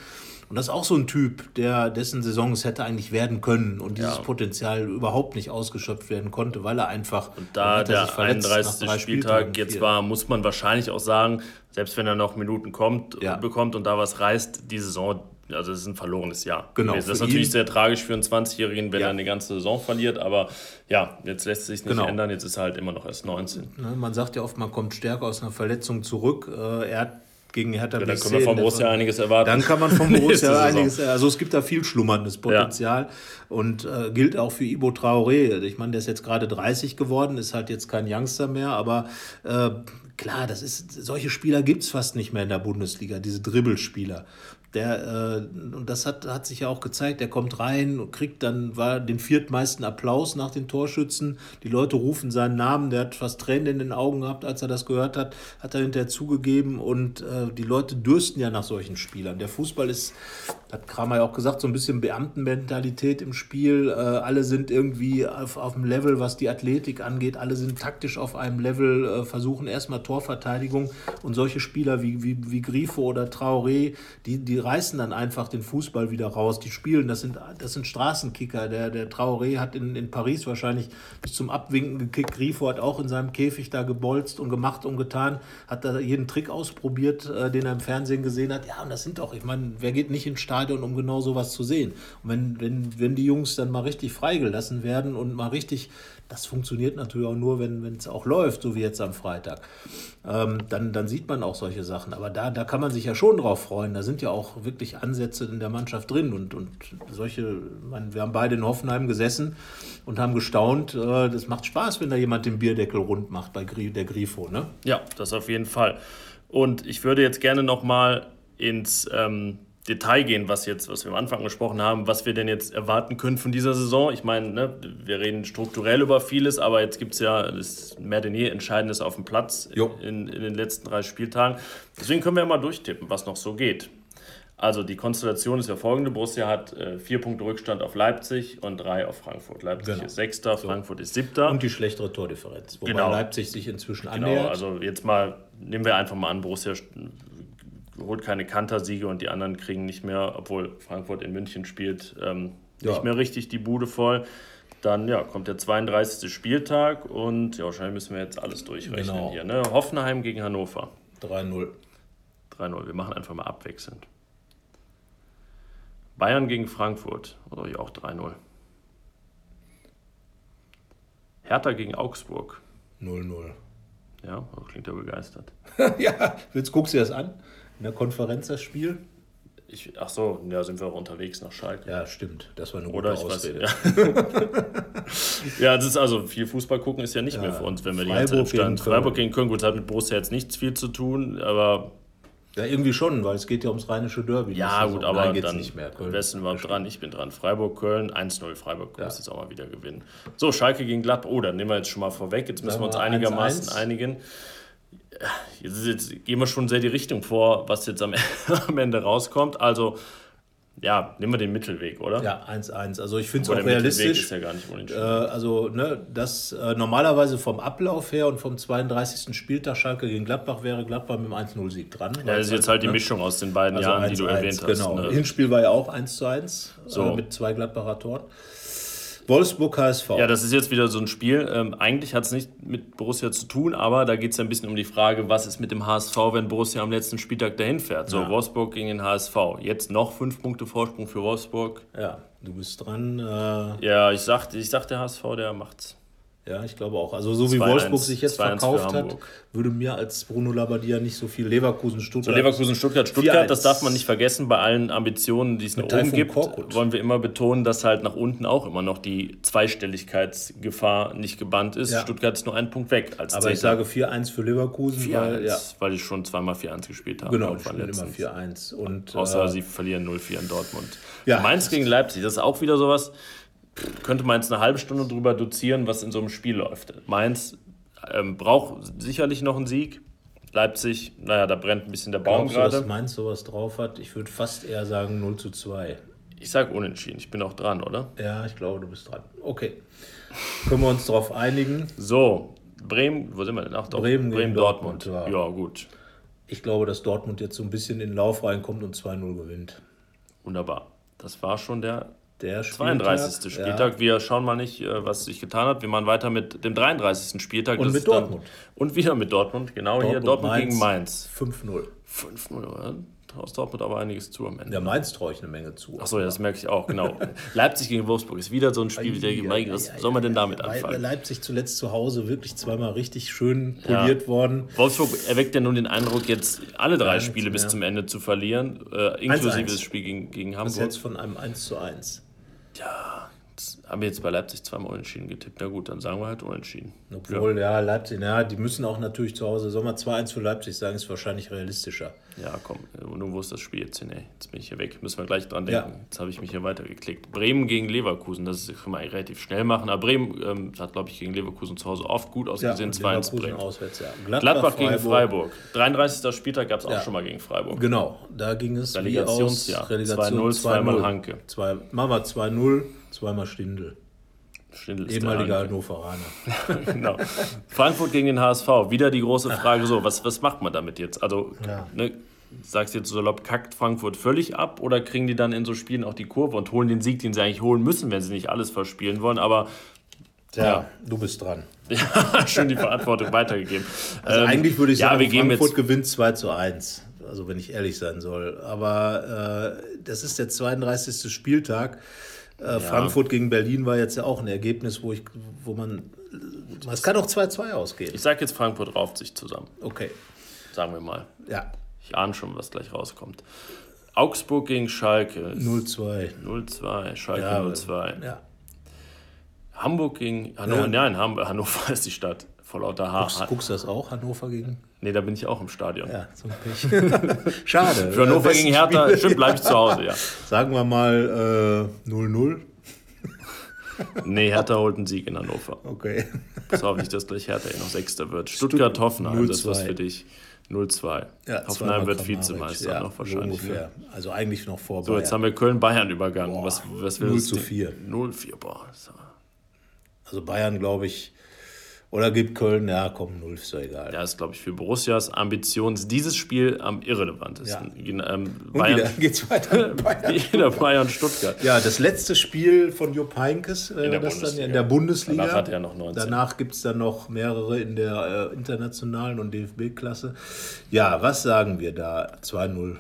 [0.50, 3.80] Und das ist auch so ein Typ, der dessen Saison es hätte eigentlich werden können
[3.80, 4.22] und dieses ja.
[4.22, 7.36] Potenzial überhaupt nicht ausgeschöpft werden konnte, weil er einfach.
[7.38, 8.89] Und da der 31.
[9.02, 13.38] Spieltag jetzt war, muss man wahrscheinlich auch sagen, selbst wenn er noch Minuten kommt, ja.
[13.38, 16.72] bekommt und da was reißt, die Saison also es ist ein verlorenes Jahr.
[16.76, 19.08] Genau, Das ist natürlich ihn- sehr tragisch für einen 20-Jährigen, wenn Ja.
[19.08, 20.50] er eine ganze Saison verliert, aber
[20.89, 22.08] ja, jetzt lässt es sich nicht Genau.
[22.08, 23.63] ändern, jetzt ist er halt immer noch erst 19.
[23.78, 26.50] Ne, man sagt ja oft, man kommt stärker aus einer Verletzung zurück.
[26.56, 27.13] Äh, er hat
[27.52, 29.48] gegen Hertha Ja, dann können wir vom Borussia einiges erwarten.
[29.48, 33.10] Dann kann man vom Borussia einiges, also es gibt da viel schlummerndes Potenzial
[33.48, 35.62] und äh, gilt auch für Ibo Traoré.
[35.62, 39.06] Ich meine, der ist jetzt gerade 30 geworden, ist halt jetzt kein Youngster mehr, aber
[39.44, 39.70] äh,
[40.18, 44.26] klar, das ist, solche Spieler gibt es fast nicht mehr in der Bundesliga, diese Dribbelspieler.
[44.74, 48.42] Der, äh, und das hat, hat sich ja auch gezeigt, der kommt rein und kriegt
[48.42, 51.38] dann, war den viertmeisten Applaus nach den Torschützen.
[51.64, 54.68] Die Leute rufen seinen Namen, der hat fast Tränen in den Augen gehabt, als er
[54.68, 58.96] das gehört hat, hat er hinterher zugegeben und äh, die Leute dürsten ja nach solchen
[58.96, 59.38] Spielern.
[59.38, 60.14] Der Fußball ist,
[60.74, 63.90] hat Kramer ja auch gesagt, so ein bisschen Beamtenmentalität im Spiel.
[63.90, 68.18] Äh, alle sind irgendwie auf, auf dem Level, was die Athletik angeht, alle sind taktisch
[68.18, 70.90] auf einem Level, äh, versuchen erstmal Torverteidigung
[71.22, 75.62] und solche Spieler wie, wie, wie Grifo oder Traoré, die, die reißen dann einfach den
[75.62, 76.60] Fußball wieder raus.
[76.60, 78.68] Die spielen, das sind, das sind Straßenkicker.
[78.68, 80.90] Der, der Traoré hat in, in Paris wahrscheinlich
[81.22, 82.34] bis zum Abwinken gekickt.
[82.34, 86.28] Grifo hat auch in seinem Käfig da gebolzt und gemacht und getan, hat da jeden
[86.28, 88.66] Trick ausprobiert, äh, den er im Fernsehen gesehen hat.
[88.68, 91.52] Ja, und das sind doch, ich meine, wer geht nicht ins Stadion, um genau sowas
[91.52, 91.93] zu sehen?
[92.23, 95.89] Und wenn, wenn, wenn die Jungs dann mal richtig freigelassen werden und mal richtig,
[96.30, 99.62] das funktioniert natürlich auch nur, wenn es auch läuft, so wie jetzt am Freitag,
[100.28, 102.13] ähm, dann, dann sieht man auch solche Sachen.
[102.13, 103.93] Aber da, da kann man sich ja schon drauf freuen.
[103.93, 106.69] Da sind ja auch wirklich Ansätze in der Mannschaft drin und, und
[107.12, 109.56] solche, man, wir haben beide in Hoffenheim gesessen
[110.06, 110.95] und haben gestaunt.
[110.95, 114.67] Äh, das macht Spaß, wenn da jemand den Bierdeckel rund macht bei der Grifo, ne?
[114.86, 115.99] Ja, das auf jeden Fall.
[116.47, 121.17] Und ich würde jetzt gerne nochmal ins ähm, Detail gehen, was jetzt, was wir am
[121.17, 124.13] Anfang gesprochen haben, was wir denn jetzt erwarten können von dieser Saison.
[124.13, 128.22] Ich meine, ne, wir reden strukturell über vieles, aber jetzt gibt es ja das mehr
[128.22, 131.58] denn je Entscheidendes auf dem Platz in, in den letzten drei Spieltagen.
[132.00, 133.89] Deswegen können wir ja mal durchtippen, was noch so geht.
[134.56, 136.12] Also die Konstellation ist ja folgende.
[136.12, 139.62] Borussia hat äh, vier Punkte Rückstand auf Leipzig und drei auf Frankfurt.
[139.63, 140.06] Leipzig Genau.
[140.06, 141.50] ist Sechster, Frankfurt ist Siebter.
[141.50, 142.78] Und die schlechtere Tordifferenz.
[142.80, 143.12] Wobei Genau.
[143.12, 144.50] Leipzig sich inzwischen Genau, annähert.
[144.50, 146.74] also jetzt mal, nehmen wir einfach mal an, Borussia
[147.99, 152.53] holt keine Kantersiege und die anderen kriegen nicht mehr, obwohl Frankfurt in München spielt, ähm,
[152.82, 152.91] Ja.
[152.91, 154.25] nicht mehr richtig die Bude voll.
[154.82, 156.29] Dann ja, kommt der 32.
[156.34, 159.32] Spieltag und ja, wahrscheinlich müssen wir jetzt alles durchrechnen Genau.
[159.32, 159.43] hier.
[159.45, 159.62] Ne?
[159.71, 160.89] Hoffenheim gegen Hannover.
[161.21, 161.69] 3-0.
[162.58, 162.86] 3-0.
[162.86, 164.06] Wir machen einfach mal abwechselnd.
[166.17, 167.38] Bayern gegen Frankfurt.
[167.49, 168.34] Oder ja auch 3-0.
[171.43, 172.62] Hertha gegen Augsburg.
[173.01, 173.51] 0-0.
[174.26, 175.52] Ja, klingt ja begeistert.
[176.00, 177.34] ja, jetzt guckst du dir das an.
[177.80, 179.00] In der Konferenz das Spiel?
[179.68, 181.90] Ich, ach so, ja, sind wir auch unterwegs nach Schalke.
[181.90, 182.52] Ja, stimmt.
[182.56, 183.62] Das war eine gute Oder ich weiß, Ausrede.
[183.62, 183.70] ja.
[185.60, 188.04] ja, das ist also viel Fußball gucken ist ja nicht mehr für uns, wenn wir
[188.04, 188.68] die ganze Freiburg Zeit stand.
[188.70, 188.94] gegen Köln.
[188.94, 191.92] Freiburg gegen Köln, gut, das hat mit Borussia jetzt nichts viel zu tun, aber
[192.56, 194.54] Ja, irgendwie schon, weil es geht ja ums rheinische Derby.
[194.54, 195.89] ja, gut, aber Nein, dann nicht mehr.
[195.89, 196.13] Köln.
[196.13, 197.32] Wessen war dran, ich bin dran.
[197.32, 200.04] Freiburg, Köln, 1-0, Freiburg muss jetzt auch mal wieder gewinnen.
[200.38, 202.86] So, Schalke gegen Gladbach, oh, dann nehmen wir jetzt schon mal vorweg, jetzt müssen wir
[202.86, 203.76] uns einigermaßen 1-1.
[203.76, 204.18] einigen.
[205.20, 205.28] Ja,
[205.62, 208.13] Jetzt, jetzt gehen wir schon sehr die Richtung vor, was jetzt am,
[208.68, 209.60] am Ende rauskommt.
[209.60, 209.98] Also,
[210.82, 212.22] ja, nehmen wir den Mittelweg, oder?
[212.24, 213.00] Ja, 1-1.
[213.00, 214.24] Also ich finde es auch der Mittelweg realistisch.
[214.24, 218.58] ist ja gar nicht Äh, also, ne, das äh, normalerweise vom Ablauf her und vom
[218.58, 219.36] 32.
[219.36, 222.14] Spieltag Schalke gegen Gladbach wäre Gladbach mit dem 1-0-Sieg dran.
[222.26, 224.30] ja, das ist jetzt halt die Mischung aus den beiden Also Jahren, die du 1-1,
[224.30, 224.66] erwähnt hast.
[224.66, 224.96] Genau.
[225.00, 225.10] ne?
[225.12, 227.12] Hinspiel war ja auch 1 zu 1 So.
[227.12, 228.24] äh, mit zwei Gladbacher Toren.
[229.28, 230.10] Wolfsburg HSV.
[230.18, 231.50] Ja, das ist jetzt wieder so ein Spiel.
[231.54, 234.50] Ähm, eigentlich hat es nicht mit Borussia zu tun, aber da geht es ja ein
[234.50, 237.80] bisschen um die Frage, was ist mit dem HSV, wenn Borussia am letzten Spieltag dahin
[237.80, 238.10] fährt.
[238.10, 238.30] So, Ja.
[238.30, 239.36] Wolfsburg gegen den HSV.
[239.62, 241.82] Jetzt noch fünf Punkte Vorsprung für Wolfsburg.
[241.98, 243.20] ja, du bist dran.
[243.20, 245.98] Äh, Ja, ich sag, ich sag der HSV, der macht's.
[246.45, 247.13] Ja, ich glaube auch.
[247.13, 249.17] Also so wie 2-1, Wolfsburg sich jetzt 2-1 für verkauft hat,
[249.53, 252.36] würde mir als Bruno Labbadia nicht so viel Leverkusen, So, Stuttgart.
[252.36, 253.47] Leverkusen, Stuttgart, Stuttgart, 4-1.
[253.47, 254.47] das darf man nicht vergessen.
[254.49, 256.73] Bei allen Ambitionen, die es nach oben gibt, Korkut.
[256.75, 261.75] wollen wir immer betonen, dass halt nach unten auch immer noch die Zweistelligkeitsgefahr nicht gebannt
[261.75, 261.91] ist.
[261.91, 262.01] Ja.
[262.01, 263.77] Stuttgart ist nur ein Punkt weg als Aber ich Zehnter.
[263.84, 267.38] sage 4-1 für Leverkusen, 4-1, weil ja, weil ich schon zweimal 4-1 gespielt habe.
[267.38, 268.06] genau, die irgendwann spielen immer
[268.51, 268.73] letztens.
[268.73, 270.97] 4-1 und Außer äh, sie verlieren 0-4 in Dortmund.
[271.25, 271.39] Ja.
[271.41, 273.12] Mainz gegen Leipzig, das ist auch wieder sowas.
[274.04, 276.94] Könnte Mainz eine halbe Stunde drüber dozieren, was in so einem Spiel läuft.
[277.08, 277.58] Mainz
[278.12, 280.02] ähm, braucht sicherlich noch einen Sieg.
[280.52, 282.88] Leipzig, naja, da brennt ein bisschen der Baum glaubst du, dass gerade.
[282.88, 283.98] Mainz sowas drauf hat?
[283.98, 285.98] Ich würde fast eher sagen 0 zu 2.
[286.40, 288.12] Ich sag unentschieden, ich bin auch dran, oder?
[288.20, 289.22] Ja, ich glaube, du bist dran.
[289.42, 289.82] Okay.
[290.70, 291.88] Können wir uns darauf einigen?
[291.98, 292.54] So,
[292.88, 293.74] Bremen, wo sind wir denn?
[293.74, 295.08] Ach, doch, Bremen gegen Dortmund.
[295.08, 295.46] Dortmund, Ja.
[295.46, 295.50] ja.
[295.50, 295.88] gut.
[296.48, 299.82] Ich glaube, dass Dortmund jetzt so ein bisschen in den Lauf reinkommt und 2-0 gewinnt.
[300.44, 300.92] Wunderbar.
[301.18, 302.10] Das war schon der
[302.44, 303.54] Der 32.
[303.54, 304.00] Spieltag.
[304.00, 305.81] Wir schauen mal nicht, äh, was sich getan hat.
[305.81, 307.41] Wir machen weiter mit dem 33.
[307.41, 307.79] Spieltag.
[307.79, 308.44] Und Das mit ist Dortmund.
[308.75, 309.73] Und wieder mit Dortmund.
[309.73, 310.65] Genau hier, Dortmund, Dortmund Mainz.
[310.67, 311.29] gegen Mainz.
[311.39, 311.87] Ja, 5-0.
[312.06, 312.96] 5-0, oder?
[313.37, 314.71] aus Dortmund aber einiges zu am Ende.
[314.71, 316.00] Der Mainz traue ich eine Menge zu.
[316.00, 317.17] Achso, ja, das merke ich auch, genau.
[317.54, 320.62] Leipzig gegen Wolfsburg ist wieder so ein Spiel, der, mein, was soll man denn damit
[320.62, 321.02] anfangen?
[321.02, 324.69] Leipzig zuletzt zu Hause wirklich zweimal richtig schön poliert worden.
[324.75, 328.85] Wolfsburg erweckt ja nun den Eindruck, jetzt alle drei Spiele bis zum Ende zu verlieren,
[328.91, 329.71] äh, inklusive 1-1.
[329.71, 330.81] das Spiel gegen, gegen Das Hamburg.
[330.81, 332.23] jetzt von einem 1 zu 1.
[332.74, 333.23] Das
[333.94, 335.62] haben wir jetzt bei Leipzig zweimal unentschieden getippt.
[335.62, 336.91] Na gut, dann sagen wir halt unentschieden.
[337.15, 340.75] Obwohl, ja, Leipzig, ja, die müssen auch natürlich zu Hause, soll man 2-1 für Leipzig
[340.77, 342.12] sagen, ist wahrscheinlich realistischer.
[342.41, 342.79] Ja, komm,
[343.15, 344.10] nun wo ist das Spiel jetzt hin?
[344.10, 344.23] Ey?
[344.33, 345.04] Jetzt bin ich hier weg.
[345.04, 345.83] Müssen wir gleich dran Ja.
[345.83, 346.00] denken.
[346.06, 347.31] Jetzt habe ich mich hier weitergeklickt.
[347.31, 349.87] Bremen gegen Leverkusen, das ist- kann man relativ schnell machen.
[349.89, 352.89] Aber Bremen ähm, hat, glaube ich, gegen Leverkusen zu Hause oft gut ausgesehen.
[352.89, 353.58] und 2-1 Leverkusen Bremen.
[353.60, 354.39] auswärts, ja.
[354.39, 355.52] Gladbach gegen Freiburg.
[355.73, 356.35] 33.
[356.35, 357.02] Spieltag gab es auch Ja.
[357.02, 357.79] schon mal gegen Freiburg.
[357.79, 359.87] Genau, da ging es wie aus Relegationsjahr.
[359.91, 361.37] Relegation 2-0, zweimal Hanke.
[361.46, 362.81] Zwei, machen wir 2-0,
[363.14, 363.96] zweimal Stindl.
[364.74, 366.18] Stindl ist Ehemaliger Hannoveraner.
[366.86, 367.18] genau.
[367.68, 368.68] Frankfurt gegen den HSV.
[368.90, 371.22] Wieder die große Frage: so, was, was macht man damit jetzt?
[371.22, 371.88] Also, Ja.
[371.94, 372.12] ne,
[372.64, 375.74] sagst du jetzt so salopp, kackt Frankfurt völlig ab oder kriegen die dann in so
[375.76, 378.34] Spielen auch die Kurve und holen den Sieg, den sie eigentlich holen müssen, wenn sie
[378.34, 379.38] nicht alles verspielen wollen?
[379.38, 379.68] Aber
[380.52, 380.86] Tja, Ja.
[381.06, 381.64] du bist dran.
[381.90, 383.86] ja, schon die Verantwortung weitergegeben.
[384.24, 385.76] Also Ähm, eigentlich würde ich ja, sagen, Frankfurt jetzt.
[385.76, 387.04] gewinnt 2 zu 1.
[387.28, 388.60] Also wenn ich ehrlich sein soll.
[388.62, 391.32] Aber äh, das ist der 32.
[391.34, 392.00] Spieltag.
[392.60, 395.23] Äh, Frankfurt gegen Berlin war jetzt ja auch ein Ergebnis, wo ich,
[395.63, 396.04] wo man.
[396.91, 398.13] Es kann auch 2-2 ausgehen.
[398.13, 399.67] Ich sage jetzt, Frankfurt rauft sich zusammen.
[399.81, 400.10] Okay.
[400.71, 401.25] Sagen wir mal.
[401.47, 401.71] Ja.
[402.01, 403.43] Ich ahne schon, was gleich rauskommt.
[404.15, 405.54] Augsburg gegen Schalke.
[405.54, 406.31] 0-2.
[406.43, 407.15] 0-2.
[407.15, 408.23] Schalke Ja, 0-2.
[408.23, 408.41] Ja.
[409.73, 410.81] Hamburg gegen Hannover.
[410.81, 411.10] Ja.
[411.10, 412.45] Nein, Hannover ist die Stadt.
[412.63, 413.23] Vor lauter Haar.
[413.27, 414.77] Guckst, guckst du das auch, Hannover gegen?
[415.04, 416.10] Nee, da bin ich auch im Stadion.
[416.10, 417.54] Ja, so ein Pech.
[417.65, 418.12] Schade.
[418.13, 419.17] Für Hannover Äh, gegen Hertha, Spiel.
[419.17, 420.13] stimmt, bleibe ich zu Hause, ja.
[420.47, 422.62] Sagen wir mal äh, 0-0.
[424.23, 425.77] Nee, Hertha holt einen Sieg in Hannover.
[425.83, 426.25] Okay.
[426.69, 428.49] Pass auf, nicht, dass gleich Hertha eh noch Sechster wird.
[428.49, 429.85] Stuttgart-Hoffenheim, das ist was 0-2.
[429.85, 430.25] für dich.
[430.71, 431.25] 0-2.
[431.47, 432.25] Ja, Hoffenheim wird.
[432.27, 433.62] Vizemeister ja, noch wahrscheinlich.
[433.62, 433.91] ungefähr.
[433.97, 434.06] Ne?
[434.13, 436.63] Also eigentlich noch vor So, jetzt haben wir Köln-Bayern übergangen.
[436.63, 437.63] was, was will 0 das zu Ding?
[437.65, 437.93] 4.
[438.10, 438.87] 0-4, boah.
[440.25, 441.33] Also Bayern, glaube ich.
[442.14, 444.14] Oder gibt Köln, ja, komm, 0 ist doch egal.
[444.14, 447.92] Ja, ist, glaube ich, für Borussias Ambitionen ist dieses Spiel am irrelevantesten.
[447.98, 449.96] Ähm, Und Bayern, wieder geht's weiter.
[449.96, 450.36] Bayern.
[450.52, 451.64] wieder Bayern-Stuttgart.
[451.64, 454.66] Ja, das letzte Spiel von Jupp Heynckes äh, der das dann Bundesliga.
[454.68, 455.42] in der Bundesliga.
[455.42, 456.24] Danach hat er noch 19.
[456.24, 460.36] Danach gibt es dann noch mehrere in der äh, internationalen und DFB-Klasse.
[460.92, 462.32] Ja, was sagen wir da?
[462.44, 462.98] 2-0.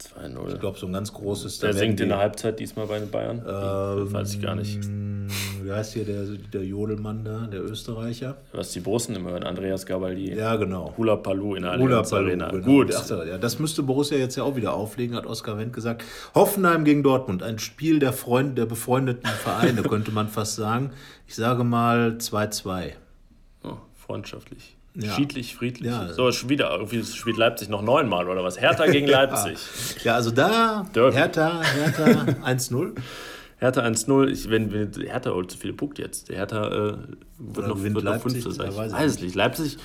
[0.00, 0.54] 2-0.
[0.54, 1.62] Ich glaube, so ein ganz großes.
[1.62, 3.38] werden singt in der Halbzeit diesmal bei den Bayern?
[3.38, 4.80] Ähm, Weiß ich gar nicht.
[5.62, 8.38] Wie heißt hier der, der Jodelmann da, der Österreicher?
[8.52, 10.34] Was die Borussen immer hören, Andreas Gabaldi.
[10.34, 10.94] Ja, genau.
[10.96, 12.50] Hula Palu in der Hula Palu, Arena.
[12.50, 12.64] genau.
[12.64, 12.94] Gut.
[12.94, 16.04] Ach, ja, das müsste Borussia jetzt ja auch wieder auflegen, hat Oskar Wendt gesagt.
[16.34, 20.90] Hoffenheim gegen Dortmund, ein Spiel der, Freund, der befreundeten Vereine, könnte man fast sagen.
[21.28, 22.92] Ich sage mal 2-2.
[23.62, 24.76] Oh, freundschaftlich.
[24.94, 25.14] Ja.
[25.14, 25.90] Schiedlich, friedlich.
[25.90, 26.12] Ja.
[26.12, 26.72] So, wieder.
[26.72, 28.60] Irgendwie spielt Leipzig noch neunmal oder was?
[28.60, 29.58] Hertha gegen Leipzig.
[30.02, 31.16] Ja, also da, Derby.
[31.16, 32.02] Hertha, Hertha
[32.44, 32.96] 1-0.
[33.58, 34.28] Hertha 1-0.
[34.28, 36.28] Ich, wenn, wenn Hertha holt zu viele Punkte jetzt.
[36.28, 36.70] Der Hertha äh,
[37.38, 38.66] wird Oder noch, wird noch Leipzig, Fünfte sein.
[38.66, 39.34] da Ich weiß weiß es nicht.
[39.36, 39.76] Leipzig,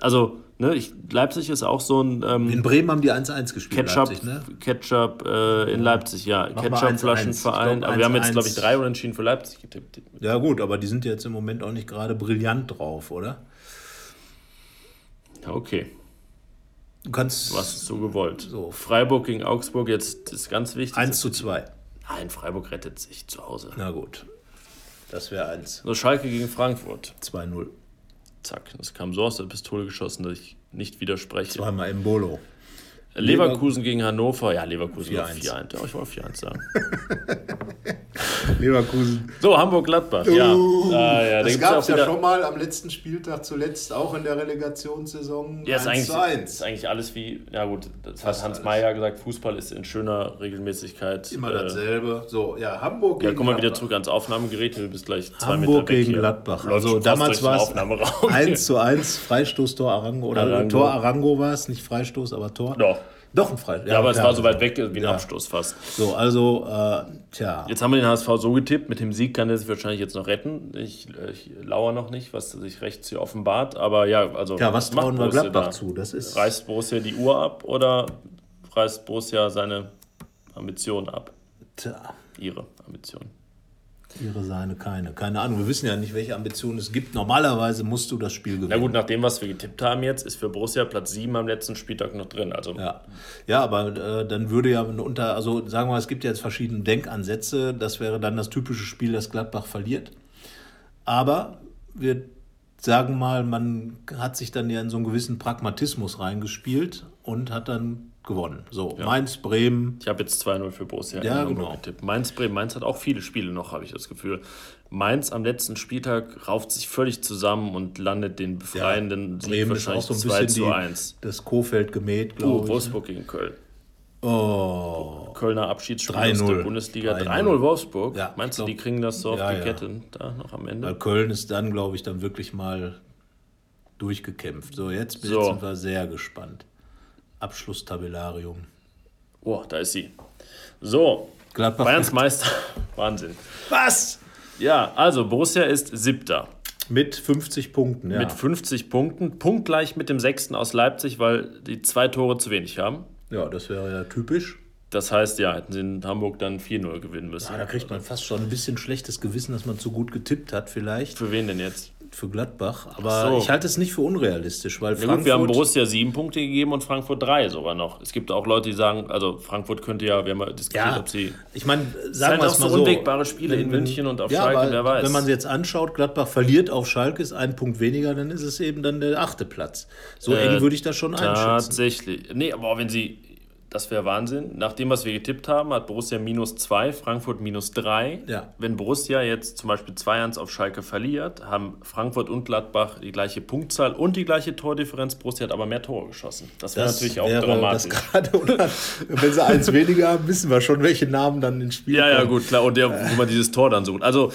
[0.00, 3.86] also, ne, ich, Leipzig ist auch so ein ähm, In Bremen haben die 1-1 gespielt,
[3.86, 4.42] Ketchup, Leipzig, ne?
[4.60, 6.48] Ketchup äh, in Leipzig, ja.
[6.54, 6.80] Mach mal 1-1.
[6.80, 7.84] Ketchup-Flaschenverein.
[7.84, 8.32] Aber wir haben jetzt, 1-1.
[8.32, 10.00] glaube ich, drei Unentschieden für Leipzig getippt.
[10.20, 13.42] Ja gut, aber die sind jetzt im Moment auch nicht gerade brillant drauf, oder?
[15.44, 15.86] Ja, okay.
[17.04, 18.40] Du kannst Was ist so gewollt?
[18.40, 18.70] So.
[18.70, 20.96] Freiburg gegen Augsburg, jetzt ist ganz wichtig.
[20.96, 21.64] 1 zu 2.
[22.08, 23.72] Nein, Freiburg rettet sich zu Hause.
[23.76, 24.26] Na gut,
[25.10, 25.82] das wäre 1.
[25.84, 27.14] So, Schalke gegen Frankfurt.
[27.22, 27.68] 2-0.
[28.42, 31.52] Zack, das kam so aus der Pistole geschossen, dass ich nicht widerspreche.
[31.52, 32.38] Zweimal im Bolo.
[33.16, 34.52] Leverkusen gegen Hannover.
[34.54, 35.40] Ja, Leverkusen 4-1.
[35.40, 35.44] 4-1.
[35.46, 36.60] Ja, ich wollte 4-1 sagen.
[38.60, 39.30] Leverkusen.
[39.40, 40.26] So, Hamburg-Gladbach.
[40.26, 40.52] Ja.
[40.54, 44.14] Ah, ja, da das gab es ja wieder- schon mal am letzten Spieltag, zuletzt auch
[44.14, 45.64] in der Relegationssaison.
[45.66, 46.52] Ja, ist 1 eigentlich, zu 1.
[46.54, 48.64] ist eigentlich alles wie, ja gut, das hat Fast Hans alles.
[48.64, 51.30] Meyer gesagt, Fußball ist in schöner Regelmäßigkeit.
[51.32, 52.24] Immer äh, dasselbe.
[52.28, 55.46] So, ja, Hamburg Ja, gegen komm mal wieder zurück ans Aufnahmegerät, du bist gleich zwei
[55.46, 56.18] Hamburg Meter weg gegen hier.
[56.20, 56.66] Gladbach.
[56.66, 58.28] Also damals war es Aufnahmeraum.
[58.32, 60.28] 1 zu 1, Freistoß-Tor Arango.
[60.28, 60.68] Oder Arango.
[60.68, 62.76] Tor Arango war es, nicht Freistoß, aber Tor.
[62.78, 62.98] Doch.
[63.34, 63.90] Doch ein Freistoß.
[63.90, 64.26] Ja, aber es klar.
[64.28, 65.10] war so weit weg wie ein Ja.
[65.12, 65.74] Abstoß fast.
[65.96, 67.66] So, also, äh, tja.
[67.68, 70.14] Jetzt haben wir den HSV so getippt, mit dem Sieg kann er sich wahrscheinlich jetzt
[70.14, 70.70] noch retten.
[70.76, 73.76] Ich, ich lauere noch nicht, was sich rechts hier offenbart.
[73.76, 74.56] Aber ja, also.
[74.56, 75.70] Ja, was trauen wir Gladbach da?
[75.72, 75.92] zu?
[75.92, 78.06] Das ist Reißt Borussia die Uhr ab oder
[78.74, 79.90] reißt Borussia seine
[80.54, 81.32] Ambitionen ab?
[81.76, 81.96] tja,
[82.38, 83.30] Ihre Ambitionen.
[84.20, 85.12] Ihre, seine, keine.
[85.12, 85.58] Keine Ahnung.
[85.58, 87.14] Wir wissen ja nicht, welche Ambitionen es gibt.
[87.14, 88.70] Normalerweise musst du das Spiel gewinnen.
[88.70, 91.48] Na gut, nach dem, was wir getippt haben jetzt, ist für Borussia Platz 7 am
[91.48, 92.52] letzten Spieltag noch drin.
[92.52, 93.02] Also Ja,
[93.46, 96.40] ja aber äh, dann würde ja unter, also sagen wir mal, es gibt ja jetzt
[96.40, 97.74] verschiedene Denkansätze.
[97.74, 100.12] Das wäre dann das typische Spiel, das Gladbach verliert.
[101.04, 101.58] Aber
[101.94, 102.22] wir
[102.78, 107.68] sagen mal, man hat sich dann ja in so einen gewissen Pragmatismus reingespielt und hat
[107.68, 108.64] dann gewonnen.
[108.70, 109.04] So, ja.
[109.04, 109.98] Mainz, Bremen.
[110.00, 111.72] Ich habe jetzt 2-0 für Borussia ja, genau.
[111.72, 112.02] getippt.
[112.02, 112.54] Mainz, Bremen.
[112.54, 114.40] Mainz hat auch viele Spiele noch, habe ich das Gefühl.
[114.90, 119.68] Mainz am letzten Spieltag rauft sich völlig zusammen und landet den befreienden ja, Bremen Sieg
[119.70, 121.18] wahrscheinlich ist auch so ein 2 zu 1.
[121.20, 122.68] das Kofeld gemäht, glaube uh, ich.
[122.68, 123.54] Wolfsburg gegen Köln.
[124.22, 125.32] Oh.
[125.34, 127.14] Kölner Abschiedsspiel aus der Bundesliga.
[127.14, 128.16] 3-0 Wolfsburg.
[128.16, 130.66] Ja, Meinst glaub, du, die kriegen das so auf ja, die Kette da noch am
[130.66, 130.86] Ende?
[130.86, 133.00] Weil Köln ist dann, glaube ich, dann wirklich mal
[133.98, 134.74] durchgekämpft.
[134.74, 135.38] So, jetzt, so.
[135.38, 136.64] jetzt sind wir sehr gespannt.
[137.44, 138.56] Abschlusstabellarium.
[139.42, 140.10] Oh, da ist sie.
[140.80, 142.46] So, Gladbach Bayerns Meister.
[142.96, 143.36] Wahnsinn.
[143.68, 144.18] Was?
[144.58, 146.48] Ja, also Borussia ist siebter.
[146.88, 148.18] Mit 50 Punkten, ja.
[148.18, 149.38] Mit 50 Punkten.
[149.38, 153.04] Punktgleich mit dem sechsten aus Leipzig, weil die zwei Tore zu wenig haben.
[153.30, 154.58] Ja, das wäre ja typisch.
[154.88, 157.52] Das heißt, ja, hätten sie in Hamburg dann 4-0 gewinnen müssen.
[157.52, 160.52] Ja, da kriegt man fast schon ein bisschen schlechtes Gewissen, dass man zu gut getippt
[160.52, 161.18] hat, vielleicht.
[161.18, 161.90] Für wen denn jetzt?
[162.14, 162.86] Für Gladbach.
[162.96, 163.38] Aber so.
[163.38, 165.18] ich halte es nicht für unrealistisch, weil ja, Frankfurt.
[165.18, 168.00] Gut, wir haben Borussia sieben Punkte gegeben und Frankfurt drei sogar noch.
[168.00, 171.00] Es gibt auch Leute, die sagen, also Frankfurt könnte ja, wir haben ja diskutiert, ja,
[171.00, 171.34] ob sie.
[171.54, 172.80] Ich meine, sagen wir es mal so.
[172.80, 175.04] unwegbare Spiele wenn, in München und auf ja, Schalke, wer weiß.
[175.04, 178.42] Wenn man sie jetzt anschaut, Gladbach verliert auf Schalke, ist ein Punkt weniger, dann ist
[178.42, 179.88] es eben dann der achte Platz.
[180.20, 181.44] So äh, eng würde ich das schon einschätzen.
[181.44, 182.32] Tatsächlich.
[182.32, 183.18] Nee, aber wenn sie
[183.74, 184.52] das wäre Wahnsinn.
[184.56, 188.20] Nach dem, was wir getippt haben, hat Borussia minus 2, Frankfurt minus 3.
[188.28, 188.54] Ja.
[188.56, 193.40] Wenn Borussia jetzt zum Beispiel 2-1 auf Schalke verliert, haben Frankfurt und Gladbach die gleiche
[193.40, 195.16] Punktzahl und die gleiche Tordifferenz.
[195.16, 196.48] Borussia hat aber mehr Tore geschossen.
[196.60, 197.88] Das, wäre natürlich auch dramatisch.
[197.88, 198.70] Grade, oder?
[199.08, 202.12] Wenn sie eins weniger haben, wissen wir schon, welche Namen dann ins Spiel ja, kommen.
[202.12, 202.62] Ja, ja, gut, klar.
[202.62, 204.04] Und der, wo man dieses Tor dann sucht.
[204.04, 204.30] Also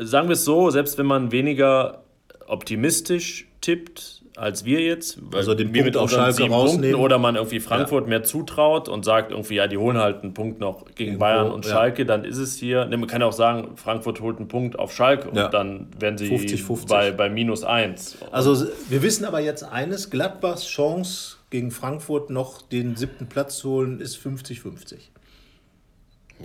[0.00, 2.02] sagen wir es so, selbst wenn man weniger
[2.48, 5.18] optimistisch tippt, als wir jetzt.
[5.34, 6.98] Also den Punkt mit auf Schalke rausnehmen.
[6.98, 8.08] oder man irgendwie Frankfurt ja.
[8.08, 11.50] mehr zutraut und sagt irgendwie, ja, die holen halt einen Punkt noch gegen Irgendwo, Bayern
[11.50, 12.08] und Schalke, ja.
[12.08, 15.28] dann ist es hier, ne, man kann auch sagen, Frankfurt holt einen Punkt auf Schalke
[15.28, 16.88] und dann werden sie 50, 50.
[16.88, 18.18] Bei, bei minus 1.
[18.30, 23.70] Also wir wissen aber jetzt eines, Gladbachs Chance gegen Frankfurt noch den siebten Platz zu
[23.70, 24.94] holen, ist 50-50.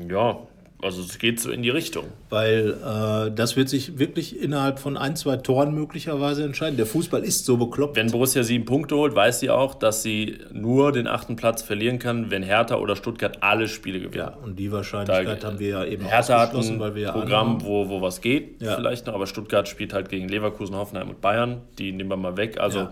[0.09, 0.39] Ja,
[0.81, 2.05] also es geht so in die Richtung.
[2.29, 6.77] Weil äh, das wird sich wirklich innerhalb von ein, zwei Toren möglicherweise entscheiden.
[6.77, 7.95] Der Fußball ist so bekloppt.
[7.95, 11.97] Wenn Borussia sieben Punkte holt, weiß sie auch, dass sie nur den achten Platz verlieren
[11.97, 14.15] kann, wenn Hertha oder Stuttgart alle Spiele gewinnen.
[14.15, 17.11] Ja, und die Wahrscheinlichkeit da, haben wir ja eben Hertha hat ein weil wir ja
[17.11, 18.75] Programm, wo, wo was geht, ja.
[18.75, 21.61] vielleicht noch, aber Stuttgart spielt halt gegen Leverkusen, Hoffenheim und Bayern.
[21.79, 22.59] Die nehmen wir mal weg.
[22.59, 22.91] Also ja,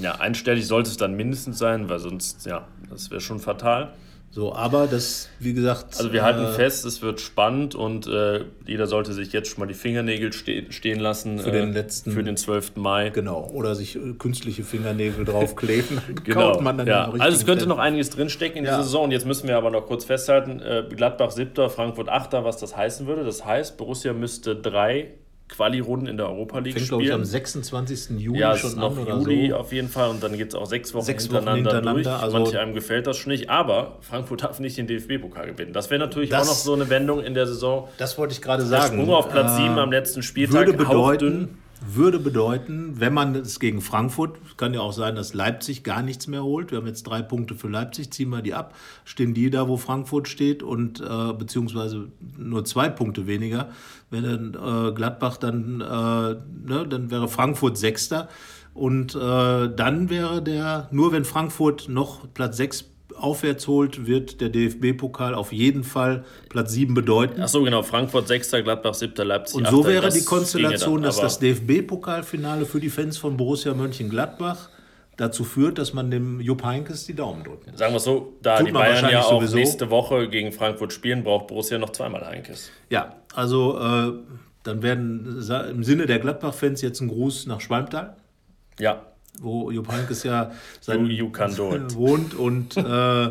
[0.00, 3.92] ja einstellig sollte es dann mindestens sein, weil sonst, ja, das wäre schon fatal.
[4.34, 5.98] So, aber das, wie gesagt.
[5.98, 9.60] Also wir halten äh, fest, es wird spannend und äh, jeder sollte sich jetzt schon
[9.60, 11.38] mal die Fingernägel ste stehen lassen.
[11.38, 12.12] Für den äh, letzten.
[12.12, 12.76] Für den 12.
[12.76, 13.10] Mai.
[13.10, 13.50] Genau.
[13.52, 16.00] Oder sich äh, künstliche Fingernägel draufkleben.
[16.24, 16.58] genau.
[16.84, 17.12] ja.
[17.18, 18.70] Also es könnte noch einiges drinstecken in ja.
[18.70, 19.10] dieser Saison.
[19.10, 23.06] Jetzt müssen wir aber noch kurz festhalten, äh, Gladbach 7., Frankfurt 8., was das heißen
[23.06, 23.24] würde.
[23.24, 25.10] Das heißt, Borussia müsste drei
[25.52, 27.00] Quali-Runden in der Europa League Fängt, spielen.
[27.02, 28.18] Ich, am 26.
[28.18, 29.56] Juli ja, schon noch an Juli so.
[29.56, 32.22] auf jeden Fall und dann geht es auch sechs Wochen sechs hintereinander, Wochen hintereinander durch.
[32.22, 35.72] Also Manche einem gefällt das schon nicht, aber Frankfurt darf nicht den DFB-Pokal gewinnen.
[35.72, 37.88] Das wäre natürlich das, auch noch so eine Wendung in der Saison.
[37.98, 38.96] Das wollte ich gerade sagen.
[38.96, 43.34] Der Sprung auf Platz äh, 7 am letzten Spieltag würde bedeuten, würde bedeuten, wenn man
[43.34, 46.70] es gegen Frankfurt, kann ja auch sein, dass Leipzig gar nichts mehr holt.
[46.70, 48.74] Wir haben jetzt drei Punkte für Leipzig, ziehen wir die ab,
[49.04, 52.08] stehen die da, wo Frankfurt steht und äh, beziehungsweise
[52.38, 53.70] nur zwei Punkte weniger.
[54.10, 58.28] Wenn dann äh, Gladbach dann, äh, ne, dann wäre Frankfurt Sechster.
[58.74, 64.48] Und äh, dann wäre der, nur wenn Frankfurt noch Platz 6 aufwärts holt, wird der
[64.48, 67.40] DFB-Pokal auf jeden Fall Platz 7 bedeuten.
[67.42, 67.82] Ach so, genau.
[67.82, 69.88] Frankfurt 6., Gladbach 7., Leipzig Und so 8.
[69.88, 74.68] wäre die Konstellation, dann, dass das DFB-Pokalfinale für die Fans von Borussia Mönchengladbach
[75.16, 77.76] dazu führt, dass man dem Jupp Heynckes die Daumen drückt.
[77.78, 79.56] Sagen wir es so, da Tut die Bayern ja auch sowieso.
[79.56, 82.70] nächste Woche gegen Frankfurt spielen, braucht Borussia noch zweimal Heynckes.
[82.88, 84.12] Ja, also äh,
[84.62, 88.16] dann werden im Sinne der Gladbach-Fans jetzt ein Gruß nach Schwalmtal.
[88.78, 89.02] Ja,
[89.40, 91.32] wo Jupp Heynckes ja sein, you, you
[91.94, 92.34] wohnt.
[92.34, 93.30] Und äh,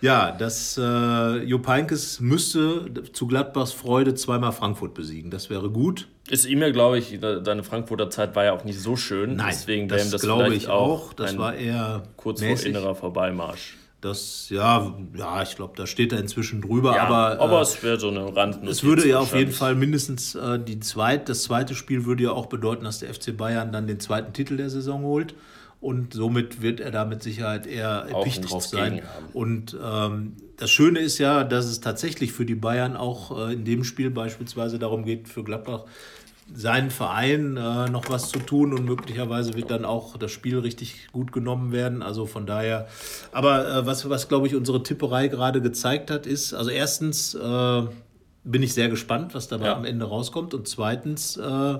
[0.00, 5.30] ja, das äh, Jupp Heynckes müsste zu Gladbachs Freude zweimal Frankfurt besiegen.
[5.30, 6.08] Das wäre gut.
[6.28, 9.36] Ist ihm ja, glaube ich, deine Frankfurter Zeit war ja auch nicht so schön.
[9.36, 11.14] Nein, Deswegen das, das glaube ich auch.
[11.14, 12.72] Das war eher kurz mäßig.
[12.72, 13.76] vor innerer Vorbeimarsch.
[14.00, 16.94] Das, ja, ja, ich glaube, da steht er inzwischen drüber.
[16.94, 18.70] Ja, aber, aber äh, es wäre so eine Randnotiz.
[18.70, 22.30] Es würde ja auf jeden Fall mindestens äh, die zweit, das zweite Spiel würde ja
[22.30, 25.34] auch bedeuten, dass der FC Bayern dann den zweiten Titel der Saison holt.
[25.80, 29.02] Und somit wird er da mit Sicherheit eher erpicht drauf sein.
[29.32, 33.64] Und ähm, das Schöne ist ja, dass es tatsächlich für die Bayern auch äh, in
[33.64, 35.84] dem Spiel beispielsweise darum geht, für Gladbach
[36.54, 41.08] seinen Verein äh, noch was zu tun und möglicherweise wird dann auch das Spiel richtig
[41.12, 42.02] gut genommen werden.
[42.02, 42.88] Also von daher,
[43.32, 47.82] aber äh, was, was glaube ich unsere Tipperei gerade gezeigt hat, ist, also erstens äh,
[48.44, 49.76] bin ich sehr gespannt, was dabei ja.
[49.76, 51.78] am Ende rauskommt und zweitens, äh,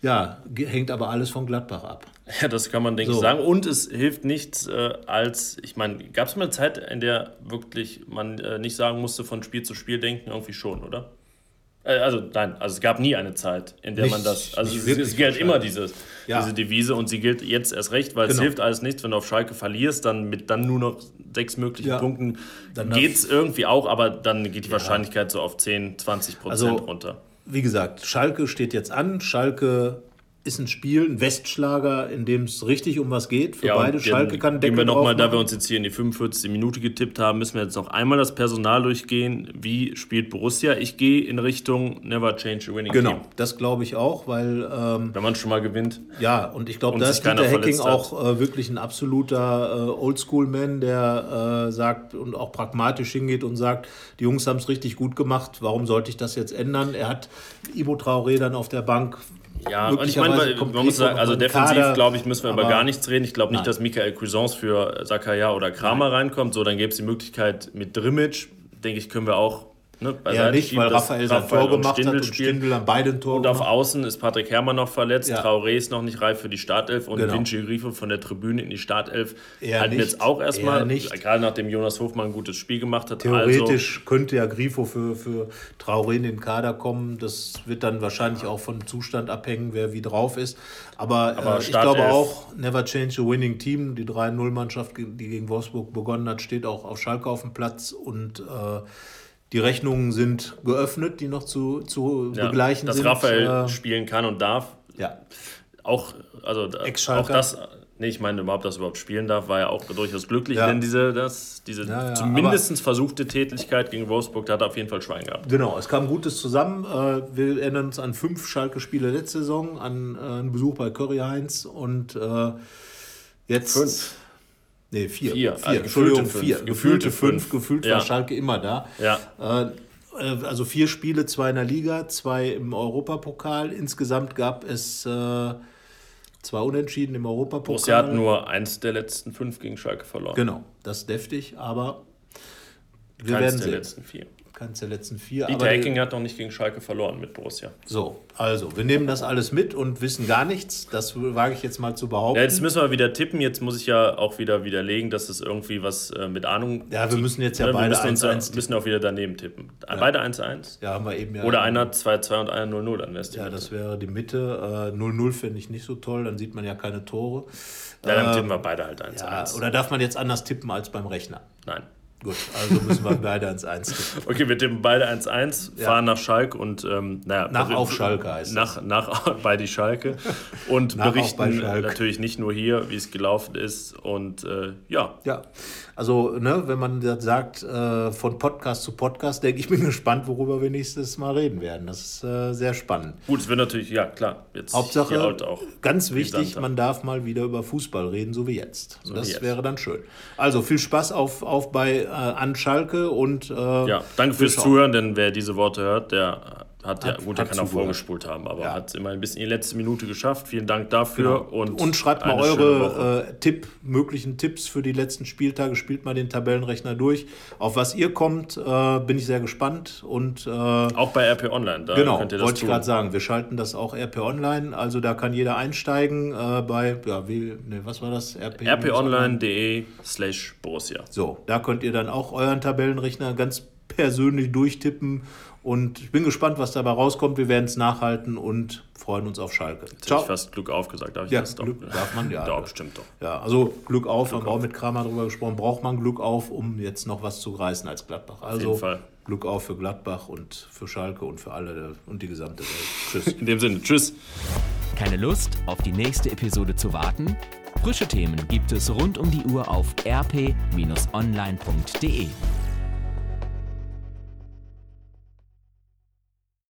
[0.00, 2.06] Ja, hängt aber alles von Gladbach ab.
[2.40, 3.18] Ja, das kann man, denke so.
[3.18, 3.40] ich, sagen.
[3.40, 7.36] Und es hilft nichts äh, als, ich meine, gab es mal eine Zeit, in der
[7.40, 11.10] wirklich man äh, nicht sagen musste, von Spiel zu Spiel denken, irgendwie schon, oder?
[11.88, 14.76] Äh, also nein, also es gab nie eine Zeit, in der nicht, man das, also
[14.76, 15.94] es, es gilt immer dieses,
[16.26, 16.40] ja.
[16.40, 18.38] diese Devise und sie gilt jetzt erst recht, weil genau.
[18.38, 21.00] es hilft alles nichts, wenn du auf Schalke verlierst, dann mit dann nur noch
[21.34, 21.98] sechs möglichen ja.
[21.98, 22.38] Punkten
[22.92, 24.72] geht es irgendwie auch, aber dann geht die ja.
[24.72, 27.16] Wahrscheinlichkeit so auf 10, 20 Prozent also, runter.
[27.46, 30.02] Wie gesagt, Schalke steht jetzt an, Schalke
[30.48, 33.54] ist ein Spiel, ein Westschlager, in dem es richtig um was geht.
[33.54, 34.00] Für ja, beide.
[34.00, 36.50] Schalke kann Deckel wir noch mal, Da wir uns jetzt hier in die 45.
[36.50, 39.52] Minute getippt haben, müssen wir jetzt noch einmal das Personal durchgehen.
[39.54, 40.72] Wie spielt Borussia?
[40.72, 43.18] Ich gehe in Richtung Never Change a Winning genau, Team.
[43.20, 44.68] Genau, das glaube ich auch, weil...
[44.72, 46.00] Ähm, Wenn man schon mal gewinnt.
[46.18, 50.80] Ja, und ich glaube, da ist Dieter Hacking auch äh, wirklich ein absoluter äh, Oldschool-Man,
[50.80, 53.86] der äh, sagt und auch pragmatisch hingeht und sagt,
[54.18, 56.94] die Jungs haben es richtig gut gemacht, warum sollte ich das jetzt ändern?
[56.94, 57.28] Er hat
[57.74, 59.18] Ibo Traoré dann auf der Bank
[59.70, 62.84] ja, und ich meine, man muss sagen, also defensiv, glaube ich, müssen wir über gar
[62.84, 63.24] nichts reden.
[63.24, 66.28] Ich glaube nicht, dass Michael Cuisance für Sakaya oder Kramer nein.
[66.28, 66.54] reinkommt.
[66.54, 68.48] So, dann gäbe es die Möglichkeit mit Drimmitsch,
[68.84, 69.67] denke ich, können wir auch
[70.00, 73.38] Ne, ja, nicht, weil Raphael sein Tor gemacht Stindl hat und Stindl an beiden Toren
[73.38, 75.42] Und auf Außen ist Patrick Herrmann noch verletzt, ja.
[75.42, 77.32] Traoré ist noch nicht reif für die Startelf und genau.
[77.32, 81.42] Vinci Grifo von der Tribüne in die Startelf er halten nicht, jetzt auch erstmal, gerade
[81.42, 83.20] nachdem Jonas Hofmann ein gutes Spiel gemacht hat.
[83.20, 85.48] Theoretisch also, könnte ja Grifo für, für
[85.80, 90.02] Traoré in den Kader kommen, das wird dann wahrscheinlich auch vom Zustand abhängen, wer wie
[90.02, 90.56] drauf ist.
[90.96, 95.48] Aber, Aber äh, ich glaube auch, never change a winning team, die 3-0-Mannschaft, die gegen
[95.48, 97.90] Wolfsburg begonnen hat, steht auch auf Schalke auf dem Platz.
[97.90, 98.80] Und äh,
[99.52, 103.06] die Rechnungen sind geöffnet, die noch zu, zu ja, begleichen dass sind.
[103.06, 104.76] Dass Raphael äh, spielen kann und darf.
[104.96, 105.18] Ja.
[105.82, 106.68] Auch, also
[107.08, 107.56] auch das,
[107.98, 110.66] nee, ich meine überhaupt, dass er überhaupt spielen darf, war ja auch durchaus glücklich, ja.
[110.66, 114.76] denn diese, das, diese ja, ja, zumindest versuchte Tätigkeit gegen Wolfsburg, da hat er auf
[114.76, 115.48] jeden Fall Schwein gehabt.
[115.48, 116.84] Genau, es kam Gutes zusammen.
[116.84, 121.18] Äh, wir erinnern uns an fünf Schalke-Spiele letzte Saison, an äh, einen Besuch bei Curry
[121.18, 122.52] Heinz und äh,
[123.46, 123.78] jetzt.
[123.78, 124.14] Fünf
[124.90, 125.32] Nee, vier.
[125.32, 125.66] Vier, vier.
[125.66, 126.44] Also Entschuldigung, fünf.
[126.44, 126.58] vier.
[126.60, 127.50] Gefühlte fünf.
[127.50, 127.96] Gefühlt ja.
[127.96, 128.88] war Schalke immer da.
[128.98, 129.18] Ja.
[129.38, 129.72] Äh,
[130.18, 133.72] also vier Spiele, zwei in der Liga, zwei im Europapokal.
[133.72, 135.54] Insgesamt gab es äh,
[136.42, 137.66] zwei Unentschieden im Europapokal.
[137.66, 140.34] Borussia hat nur eins der letzten fünf gegen Schalke verloren.
[140.34, 142.02] Genau, das ist deftig, aber
[143.18, 143.72] wir Keins werden der sehen.
[143.72, 144.26] letzten vier
[144.58, 145.46] keins der letzten vier.
[145.46, 147.70] Dieter Hecking hat noch nicht gegen Schalke verloren mit Borussia.
[147.86, 150.88] So, also, wir nehmen das alles mit und wissen gar nichts.
[150.90, 152.38] Das wage ich jetzt mal zu behaupten.
[152.38, 153.40] Ja, jetzt müssen wir wieder tippen.
[153.40, 156.84] Jetzt muss ich ja auch wieder widerlegen, dass es irgendwie was äh, mit Ahnung.
[156.90, 159.70] Ja, wir müssen jetzt ja, ja beide 1-1 Wir müssen auch wieder daneben tippen.
[159.88, 159.96] Ja.
[159.96, 160.82] Beide 1-1?
[160.82, 161.44] Ja, haben wir eben ja.
[161.44, 163.50] Oder einer 2-2 und einer 0-0, dann wäre Ja, Mitte.
[163.50, 164.92] das wäre die Mitte.
[164.94, 167.46] 0-0 äh, fände ich nicht so toll, dann sieht man ja keine Tore.
[168.04, 169.20] Ja, dann tippen wir beide halt 1-1.
[169.20, 171.42] Ja, oder darf man jetzt anders tippen als beim Rechner?
[171.66, 171.82] Nein.
[172.22, 175.84] Gut, also müssen wir beide 1-1 Okay, wir tippen beide 1-1, ja.
[175.84, 180.16] fahren nach Schalke und ähm, naja, nach auf Schalke heißt nach, nach bei die Schalke
[180.68, 185.14] und berichten natürlich nicht nur hier, wie es gelaufen ist und äh, ja.
[185.24, 185.42] Ja,
[185.94, 190.60] also ne, wenn man sagt äh, von Podcast zu Podcast, denke ich, bin gespannt, worüber
[190.60, 191.86] wir nächstes Mal reden werden.
[191.86, 193.14] Das ist äh, sehr spannend.
[193.28, 197.24] Gut, es wird natürlich, ja klar, jetzt Hauptsache, halt auch ganz wichtig, man darf mal
[197.24, 198.98] wieder über Fußball reden, so wie jetzt.
[199.04, 199.42] So das wie jetzt.
[199.42, 200.00] wäre dann schön.
[200.36, 203.50] Also viel Spaß auf, auf bei an Schalke und.
[203.50, 207.44] Äh, ja, danke fürs Zuhören, denn wer diese Worte hört, der hat, ja, gut, der
[207.44, 208.72] kann auch vorgespult haben, aber ja.
[208.74, 210.46] hat es immer ein bisschen in die letzte Minute geschafft.
[210.46, 211.44] Vielen Dank dafür.
[211.50, 211.62] Genau.
[211.62, 215.74] Und, und schreibt mal eure äh, Tipp, möglichen Tipps für die letzten Spieltage.
[215.74, 217.26] Spielt mal den Tabellenrechner durch.
[217.58, 220.04] Auf was ihr kommt, äh, bin ich sehr gespannt.
[220.06, 221.84] Und, äh, auch bei RP Online.
[221.84, 223.12] Da genau, wollte ich gerade sagen.
[223.12, 224.76] Wir schalten das auch RP Online.
[224.76, 228.36] Also da kann jeder einsteigen äh, bei, ja, wie, nee, was war das?
[228.36, 231.02] RP rponline.de slash Borussia.
[231.10, 235.22] So, da könnt ihr dann auch euren Tabellenrechner ganz persönlich durchtippen
[235.68, 237.36] und ich bin gespannt, was dabei rauskommt.
[237.36, 239.84] Wir werden es nachhalten und freuen uns auf Schalke.
[239.84, 240.20] Jetzt Ciao.
[240.22, 241.14] Ich fast Glück auf gesagt.
[241.14, 241.90] Darf ich ja, das Glück doch?
[241.90, 242.42] darf man, ja.
[242.46, 243.04] Doch, bestimmt doch.
[243.20, 245.56] Ja, also Glück auf, Glück haben wir auch mit Kramer darüber gesprochen.
[245.56, 248.40] Braucht man Glück auf, um jetzt noch was zu reißen als Gladbach.
[248.40, 249.00] Also auf jeden Fall.
[249.26, 252.70] Glück auf für Gladbach und für Schalke und für alle und die gesamte Welt.
[253.12, 253.26] Tschüss.
[253.38, 254.14] In dem Sinne, tschüss.
[254.96, 257.36] Keine Lust, auf die nächste Episode zu warten?
[257.82, 260.56] Frische Themen gibt es rund um die Uhr auf rp-online.de.